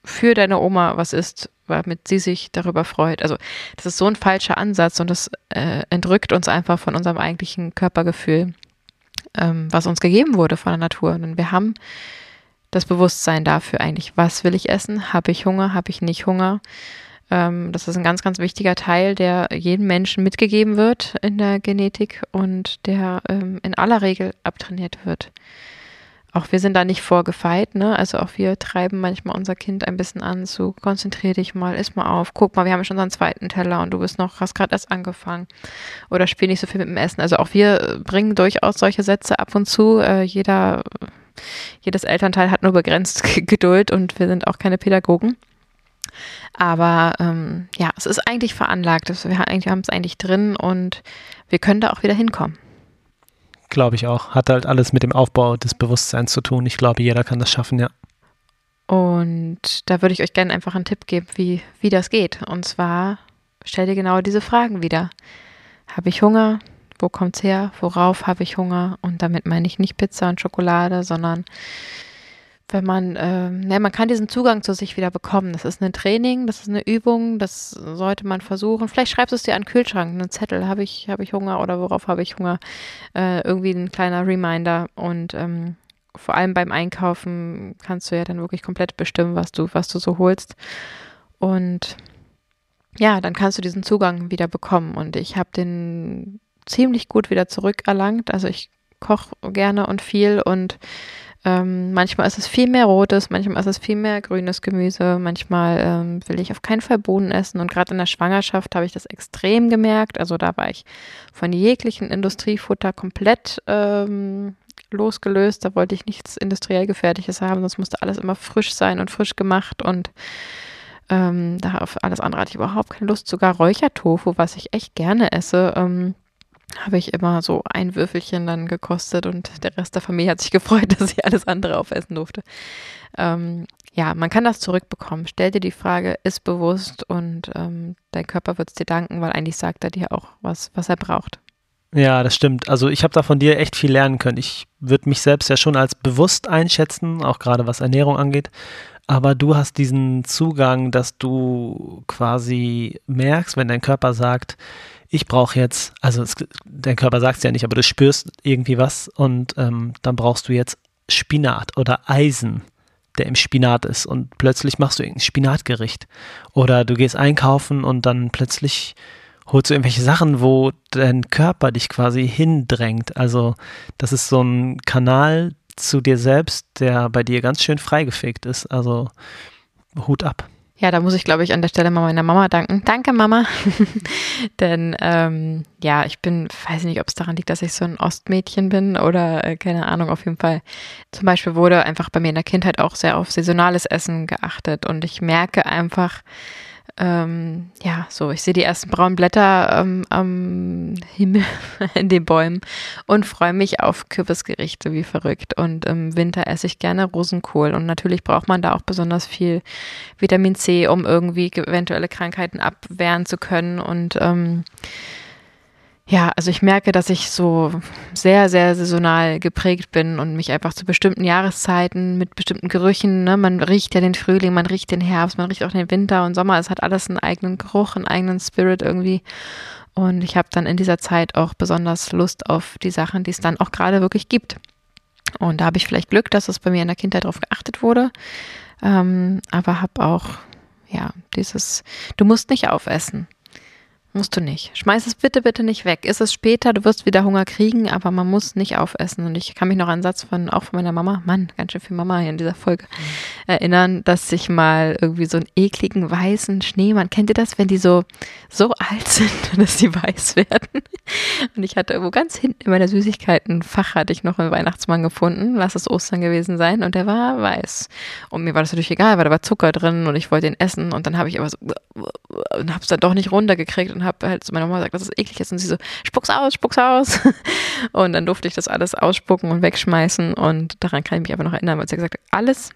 [0.03, 3.21] für deine Oma was isst, damit sie sich darüber freut.
[3.21, 3.37] Also
[3.75, 7.75] das ist so ein falscher Ansatz und das äh, entrückt uns einfach von unserem eigentlichen
[7.75, 8.53] Körpergefühl,
[9.37, 11.13] ähm, was uns gegeben wurde von der Natur.
[11.13, 11.75] Und wir haben
[12.71, 15.13] das Bewusstsein dafür eigentlich, was will ich essen?
[15.13, 15.73] Habe ich Hunger?
[15.73, 16.61] Habe ich nicht Hunger?
[17.31, 21.59] Ähm, das ist ein ganz, ganz wichtiger Teil, der jedem Menschen mitgegeben wird in der
[21.59, 25.31] Genetik und der ähm, in aller Regel abtrainiert wird.
[26.33, 27.97] Auch wir sind da nicht vorgefeit, ne?
[27.97, 31.95] Also auch wir treiben manchmal unser Kind ein bisschen an, so konzentrier dich mal, iss
[31.95, 34.55] mal auf, guck mal, wir haben schon unseren zweiten Teller und du bist noch, hast
[34.55, 35.47] gerade erst angefangen.
[36.09, 37.19] Oder spiel nicht so viel mit dem Essen.
[37.19, 39.99] Also auch wir bringen durchaus solche Sätze ab und zu.
[39.99, 40.83] Äh, jeder,
[41.81, 45.35] jedes Elternteil hat nur begrenzt Geduld und wir sind auch keine Pädagogen.
[46.53, 49.09] Aber ähm, ja, es ist eigentlich veranlagt.
[49.09, 51.03] Wir haben es eigentlich drin und
[51.49, 52.57] wir können da auch wieder hinkommen.
[53.69, 54.31] Glaube ich auch.
[54.31, 56.65] Hat halt alles mit dem Aufbau des Bewusstseins zu tun.
[56.65, 57.89] Ich glaube, jeder kann das schaffen, ja.
[58.87, 62.41] Und da würde ich euch gerne einfach einen Tipp geben, wie, wie das geht.
[62.45, 63.19] Und zwar
[63.63, 65.09] stell dir genau diese Fragen wieder.
[65.95, 66.59] Habe ich Hunger?
[66.99, 67.71] Wo kommt es her?
[67.79, 68.97] Worauf habe ich Hunger?
[69.01, 71.45] Und damit meine ich nicht Pizza und Schokolade, sondern
[72.71, 75.53] wenn man, äh, ne, man kann diesen Zugang zu sich wieder bekommen.
[75.53, 78.87] Das ist ein Training, das ist eine Übung, das sollte man versuchen.
[78.87, 81.59] Vielleicht schreibst du es dir an den Kühlschrank, einen Zettel, habe ich, habe ich Hunger
[81.59, 82.59] oder worauf habe ich Hunger?
[83.15, 85.75] Äh, irgendwie ein kleiner Reminder und ähm,
[86.15, 89.99] vor allem beim Einkaufen kannst du ja dann wirklich komplett bestimmen, was du, was du
[89.99, 90.55] so holst.
[91.39, 91.97] Und
[92.97, 94.95] ja, dann kannst du diesen Zugang wieder bekommen.
[94.95, 98.33] Und ich habe den ziemlich gut wieder zurückerlangt.
[98.33, 100.77] Also ich koche gerne und viel und
[101.43, 105.79] ähm, manchmal ist es viel mehr rotes, manchmal ist es viel mehr grünes Gemüse, manchmal
[105.79, 107.59] ähm, will ich auf keinen Fall Bohnen essen.
[107.59, 110.19] Und gerade in der Schwangerschaft habe ich das extrem gemerkt.
[110.19, 110.85] Also da war ich
[111.33, 114.55] von jeglichen Industriefutter komplett ähm,
[114.91, 115.65] losgelöst.
[115.65, 119.35] Da wollte ich nichts industriell Gefertigtes haben, sonst musste alles immer frisch sein und frisch
[119.35, 120.11] gemacht und
[121.09, 123.27] ähm, da auf alles andere hatte ich überhaupt keine Lust.
[123.27, 126.13] Sogar Räuchertofu, was ich echt gerne esse, ähm,
[126.79, 130.51] habe ich immer so ein Würfelchen dann gekostet und der Rest der Familie hat sich
[130.51, 132.41] gefreut, dass ich alles andere aufessen durfte.
[133.17, 135.27] Ähm, ja, man kann das zurückbekommen.
[135.27, 139.33] Stell dir die Frage, ist bewusst und ähm, dein Körper wird es dir danken, weil
[139.33, 141.39] eigentlich sagt er dir auch was, was er braucht.
[141.93, 142.69] Ja, das stimmt.
[142.69, 144.37] Also ich habe da von dir echt viel lernen können.
[144.37, 148.49] Ich würde mich selbst ja schon als bewusst einschätzen, auch gerade was Ernährung angeht.
[149.07, 154.57] Aber du hast diesen Zugang, dass du quasi merkst, wenn dein Körper sagt,
[155.13, 158.77] ich brauche jetzt, also es, dein Körper sagt es ja nicht, aber du spürst irgendwie
[158.77, 160.77] was und ähm, dann brauchst du jetzt
[161.09, 162.61] Spinat oder Eisen,
[163.17, 166.07] der im Spinat ist und plötzlich machst du irgendein Spinatgericht.
[166.53, 168.95] Oder du gehst einkaufen und dann plötzlich
[169.47, 173.17] holst du irgendwelche Sachen, wo dein Körper dich quasi hindrängt.
[173.17, 173.55] Also
[173.97, 178.65] das ist so ein Kanal zu dir selbst, der bei dir ganz schön freigefegt ist.
[178.67, 179.09] Also
[180.07, 180.47] Hut ab.
[180.81, 182.81] Ja, da muss ich, glaube ich, an der Stelle mal meiner Mama danken.
[182.83, 183.45] Danke, Mama.
[184.59, 187.99] Denn ähm, ja, ich bin, weiß nicht, ob es daran liegt, dass ich so ein
[187.99, 190.63] Ostmädchen bin oder äh, keine Ahnung, auf jeden Fall.
[191.11, 194.87] Zum Beispiel wurde einfach bei mir in der Kindheit auch sehr auf saisonales Essen geachtet
[194.87, 196.23] und ich merke einfach,
[197.01, 201.43] ähm, ja, so, ich sehe die ersten braunen Blätter ähm, am Himmel
[201.95, 202.61] in den Bäumen
[203.07, 205.57] und freue mich auf Kürbisgerichte wie verrückt.
[205.57, 207.73] Und im Winter esse ich gerne Rosenkohl.
[207.73, 209.63] Und natürlich braucht man da auch besonders viel
[210.19, 213.79] Vitamin C, um irgendwie eventuelle Krankheiten abwehren zu können.
[213.79, 214.63] Und ähm,
[216.11, 217.71] ja, also ich merke, dass ich so
[218.13, 223.37] sehr, sehr saisonal geprägt bin und mich einfach zu bestimmten Jahreszeiten mit bestimmten Gerüchen, ne,
[223.37, 226.35] man riecht ja den Frühling, man riecht den Herbst, man riecht auch den Winter und
[226.35, 229.21] Sommer, es hat alles einen eigenen Geruch, einen eigenen Spirit irgendwie.
[229.93, 233.39] Und ich habe dann in dieser Zeit auch besonders Lust auf die Sachen, die es
[233.39, 234.57] dann auch gerade wirklich gibt.
[235.39, 237.81] Und da habe ich vielleicht Glück, dass es bei mir in der Kindheit darauf geachtet
[237.81, 238.11] wurde.
[238.83, 240.25] Ähm, aber habe auch,
[240.89, 241.85] ja, dieses,
[242.17, 243.29] du musst nicht aufessen.
[244.13, 244.77] Musst du nicht.
[244.77, 246.03] Schmeiß es bitte, bitte nicht weg.
[246.03, 249.25] Ist es später, du wirst wieder Hunger kriegen, aber man muss nicht aufessen.
[249.25, 251.71] Und ich kann mich noch an einen Satz von, auch von meiner Mama, Mann, ganz
[251.71, 253.53] schön viel Mama hier in dieser Folge, mhm.
[253.53, 257.77] erinnern, dass ich mal irgendwie so einen ekligen weißen Schneemann, kennt ihr das, wenn die
[257.77, 258.03] so,
[258.49, 260.81] so alt sind, dass sie weiß werden?
[261.55, 265.55] Und ich hatte irgendwo ganz hinten in meiner Süßigkeitenfach hatte ich noch einen Weihnachtsmann gefunden,
[265.55, 267.87] lass es Ostern gewesen sein, und der war weiß.
[268.29, 270.55] Und mir war das natürlich egal, weil da war Zucker drin und ich wollte ihn
[270.59, 274.05] essen und dann habe ich aber so, und habe es dann doch nicht runtergekriegt und
[274.07, 276.53] habe halt zu meiner Mama gesagt, dass es eklig ist und sie so, spuck's aus,
[276.53, 277.19] spuck's aus.
[277.93, 281.43] Und dann durfte ich das alles ausspucken und wegschmeißen und daran kann ich mich aber
[281.43, 282.69] noch erinnern, weil sie gesagt hat, alles,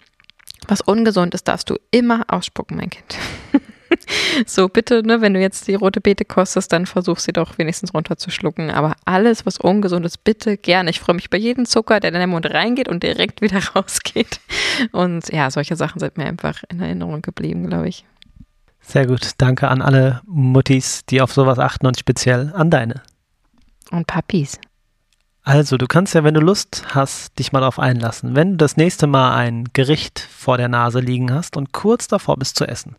[0.67, 3.15] was ungesund ist, darfst du immer ausspucken, mein Kind.
[4.47, 7.93] so, bitte, ne, wenn du jetzt die rote Beete kostest, dann versuch sie doch wenigstens
[7.93, 8.71] runterzuschlucken.
[8.71, 10.89] Aber alles, was ungesund ist, bitte gerne.
[10.89, 14.39] Ich freue mich bei jedem Zucker, der in den Mund reingeht und direkt wieder rausgeht.
[14.91, 18.05] Und ja, solche Sachen sind mir einfach in Erinnerung geblieben, glaube ich.
[18.87, 19.31] Sehr gut.
[19.39, 23.01] Danke an alle Muttis, die auf sowas achten und speziell an deine.
[23.91, 24.59] Und Papis.
[25.43, 28.35] Also, du kannst ja, wenn du Lust hast, dich mal darauf einlassen.
[28.35, 32.37] Wenn du das nächste Mal ein Gericht vor der Nase liegen hast und kurz davor
[32.37, 32.95] bist zu essen,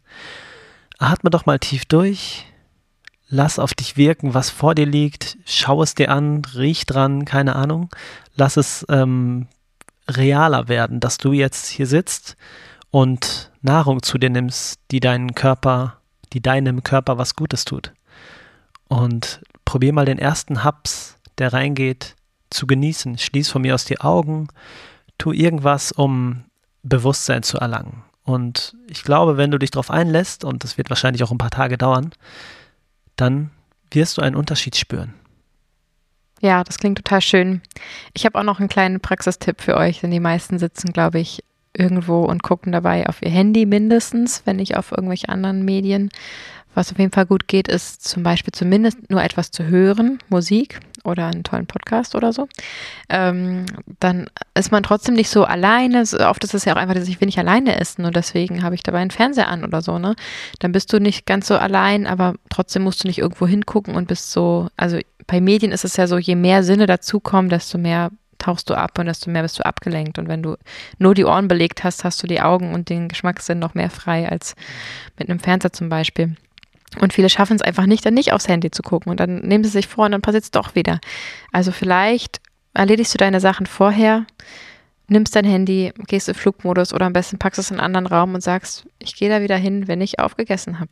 [0.98, 2.46] atme doch mal tief durch,
[3.28, 7.56] lass auf dich wirken, was vor dir liegt, schau es dir an, riech dran, keine
[7.56, 7.90] Ahnung,
[8.36, 9.48] lass es ähm,
[10.08, 12.36] realer werden, dass du jetzt hier sitzt
[12.90, 15.98] und Nahrung zu dir nimmst, die deinen Körper,
[16.32, 17.92] die deinem Körper was Gutes tut.
[18.88, 22.16] Und probier mal den ersten Haps, der reingeht,
[22.48, 23.18] zu genießen.
[23.18, 24.48] Schließ von mir aus die Augen,
[25.18, 26.44] tu irgendwas, um
[26.82, 28.02] Bewusstsein zu erlangen.
[28.24, 31.50] Und ich glaube, wenn du dich darauf einlässt, und das wird wahrscheinlich auch ein paar
[31.50, 32.12] Tage dauern,
[33.16, 33.50] dann
[33.90, 35.14] wirst du einen Unterschied spüren.
[36.40, 37.62] Ja, das klingt total schön.
[38.12, 41.42] Ich habe auch noch einen kleinen Praxistipp für euch, denn die meisten sitzen, glaube ich,
[41.78, 46.10] irgendwo und gucken dabei auf ihr Handy mindestens, wenn nicht auf irgendwelche anderen Medien.
[46.74, 50.80] Was auf jeden Fall gut geht, ist zum Beispiel zumindest nur etwas zu hören, Musik
[51.04, 52.48] oder einen tollen Podcast oder so.
[53.08, 53.64] Ähm,
[53.98, 56.02] dann ist man trotzdem nicht so alleine.
[56.02, 58.74] Oft ist es ja auch einfach, dass ich will nicht alleine essen und deswegen habe
[58.74, 60.16] ich dabei einen Fernseher an oder so, ne?
[60.58, 64.08] Dann bist du nicht ganz so allein, aber trotzdem musst du nicht irgendwo hingucken und
[64.08, 68.10] bist so, also bei Medien ist es ja so, je mehr Sinne dazukommen, desto mehr
[68.38, 70.18] tauchst du ab und desto mehr bist du abgelenkt.
[70.18, 70.56] Und wenn du
[70.98, 74.28] nur die Ohren belegt hast, hast du die Augen und den Geschmackssinn noch mehr frei
[74.28, 74.54] als
[75.18, 76.36] mit einem Fernseher zum Beispiel.
[77.00, 79.10] Und viele schaffen es einfach nicht, dann nicht aufs Handy zu gucken.
[79.10, 81.00] Und dann nehmen sie sich vor und dann passiert es doch wieder.
[81.52, 82.40] Also vielleicht
[82.74, 84.26] erledigst du deine Sachen vorher,
[85.08, 88.34] nimmst dein Handy, gehst in Flugmodus oder am besten packst es in einen anderen Raum
[88.34, 90.90] und sagst, ich gehe da wieder hin, wenn ich aufgegessen habe.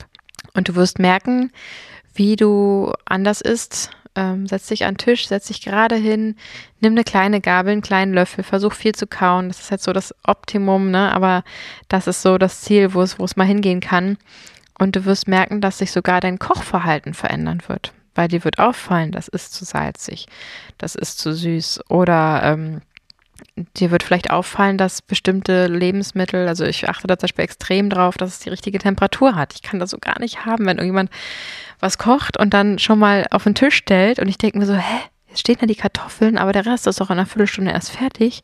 [0.55, 1.51] Und du wirst merken,
[2.15, 6.37] wie du anders isst, ähm, setz dich an den Tisch, setz dich gerade hin,
[6.81, 9.49] nimm eine kleine Gabel, einen kleinen Löffel, versuch viel zu kauen.
[9.49, 11.13] Das ist halt so das Optimum, ne?
[11.13, 11.45] Aber
[11.89, 14.17] das ist so das Ziel, wo es, wo es mal hingehen kann.
[14.79, 17.93] Und du wirst merken, dass sich sogar dein Kochverhalten verändern wird.
[18.15, 20.27] weil dir wird auffallen, das ist zu salzig,
[20.79, 22.81] das ist zu süß oder ähm,
[23.77, 28.17] dir wird vielleicht auffallen, dass bestimmte Lebensmittel, also ich achte da zum Beispiel extrem drauf,
[28.17, 29.55] dass es die richtige Temperatur hat.
[29.55, 31.11] Ich kann das so gar nicht haben, wenn irgendjemand
[31.85, 34.75] was kocht und dann schon mal auf den Tisch stellt und ich denke mir so,
[34.75, 37.93] hä, jetzt stehen da die Kartoffeln, aber der Rest ist doch in einer Viertelstunde erst
[37.93, 38.43] fertig.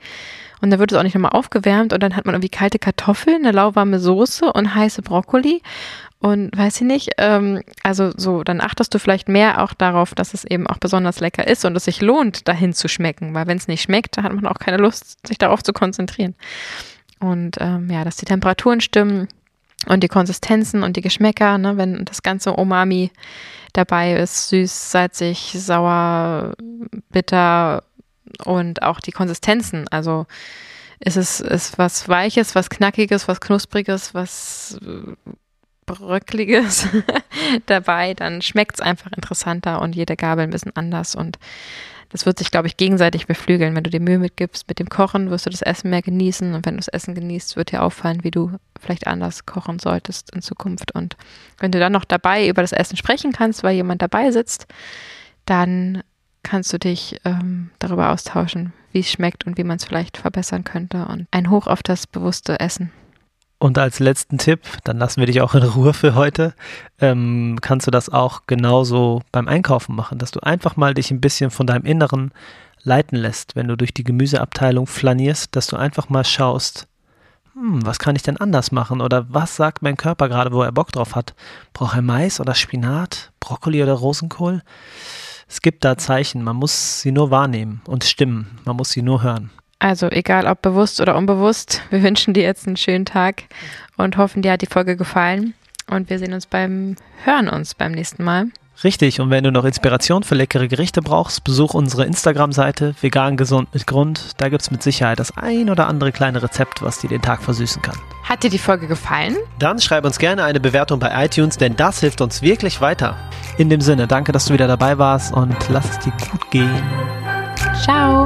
[0.60, 3.44] Und dann wird es auch nicht nochmal aufgewärmt und dann hat man irgendwie kalte Kartoffeln,
[3.46, 5.62] eine lauwarme Soße und heiße Brokkoli.
[6.18, 10.34] Und weiß ich nicht, ähm, also so, dann achtest du vielleicht mehr auch darauf, dass
[10.34, 13.56] es eben auch besonders lecker ist und es sich lohnt, dahin zu schmecken, weil wenn
[13.56, 16.34] es nicht schmeckt, hat man auch keine Lust, sich darauf zu konzentrieren.
[17.20, 19.28] Und ähm, ja, dass die Temperaturen stimmen
[19.86, 23.10] und die Konsistenzen und die Geschmäcker, ne, wenn das ganze Umami
[23.72, 26.54] dabei ist, süß, salzig, sauer,
[27.10, 27.82] bitter
[28.44, 30.26] und auch die Konsistenzen, also
[30.98, 34.78] ist es ist was Weiches, was Knackiges, was Knuspriges, was
[35.86, 36.86] Bröckliges
[37.66, 41.38] dabei, dann schmeckt es einfach interessanter und jede Gabel ein bisschen anders und
[42.10, 43.74] das wird sich, glaube ich, gegenseitig beflügeln.
[43.74, 46.66] Wenn du dir Mühe mitgibst mit dem Kochen, wirst du das Essen mehr genießen und
[46.66, 50.42] wenn du das Essen genießt, wird dir auffallen, wie du vielleicht anders kochen solltest in
[50.42, 51.16] Zukunft und
[51.58, 54.66] wenn du dann noch dabei über das Essen sprechen kannst, weil jemand dabei sitzt,
[55.46, 56.02] dann
[56.42, 60.64] kannst du dich ähm, darüber austauschen, wie es schmeckt und wie man es vielleicht verbessern
[60.64, 62.90] könnte und ein Hoch auf das bewusste Essen.
[63.60, 66.54] Und als letzten Tipp, dann lassen wir dich auch in Ruhe für heute,
[66.98, 71.20] ähm, kannst du das auch genauso beim Einkaufen machen, dass du einfach mal dich ein
[71.20, 72.32] bisschen von deinem Inneren
[72.84, 76.88] leiten lässt, wenn du durch die Gemüseabteilung flanierst, dass du einfach mal schaust,
[77.52, 80.72] hm, was kann ich denn anders machen oder was sagt mein Körper gerade, wo er
[80.72, 81.34] Bock drauf hat?
[81.74, 84.62] Braucht er Mais oder Spinat, Brokkoli oder Rosenkohl?
[85.46, 89.22] Es gibt da Zeichen, man muss sie nur wahrnehmen und stimmen, man muss sie nur
[89.22, 89.50] hören.
[89.80, 93.44] Also egal ob bewusst oder unbewusst, wir wünschen dir jetzt einen schönen Tag
[93.96, 95.54] und hoffen, dir hat die Folge gefallen.
[95.88, 98.46] Und wir sehen uns beim Hören uns beim nächsten Mal.
[98.82, 103.68] Richtig, und wenn du noch Inspiration für leckere Gerichte brauchst, besuch unsere Instagram-Seite vegan gesund
[103.74, 104.30] mit Grund.
[104.38, 107.42] Da gibt es mit Sicherheit das ein oder andere kleine Rezept, was dir den Tag
[107.42, 107.96] versüßen kann.
[108.22, 109.36] Hat dir die Folge gefallen?
[109.58, 113.18] Dann schreib uns gerne eine Bewertung bei iTunes, denn das hilft uns wirklich weiter.
[113.58, 116.82] In dem Sinne, danke, dass du wieder dabei warst und lass es dir gut gehen.
[117.82, 118.24] Ciao.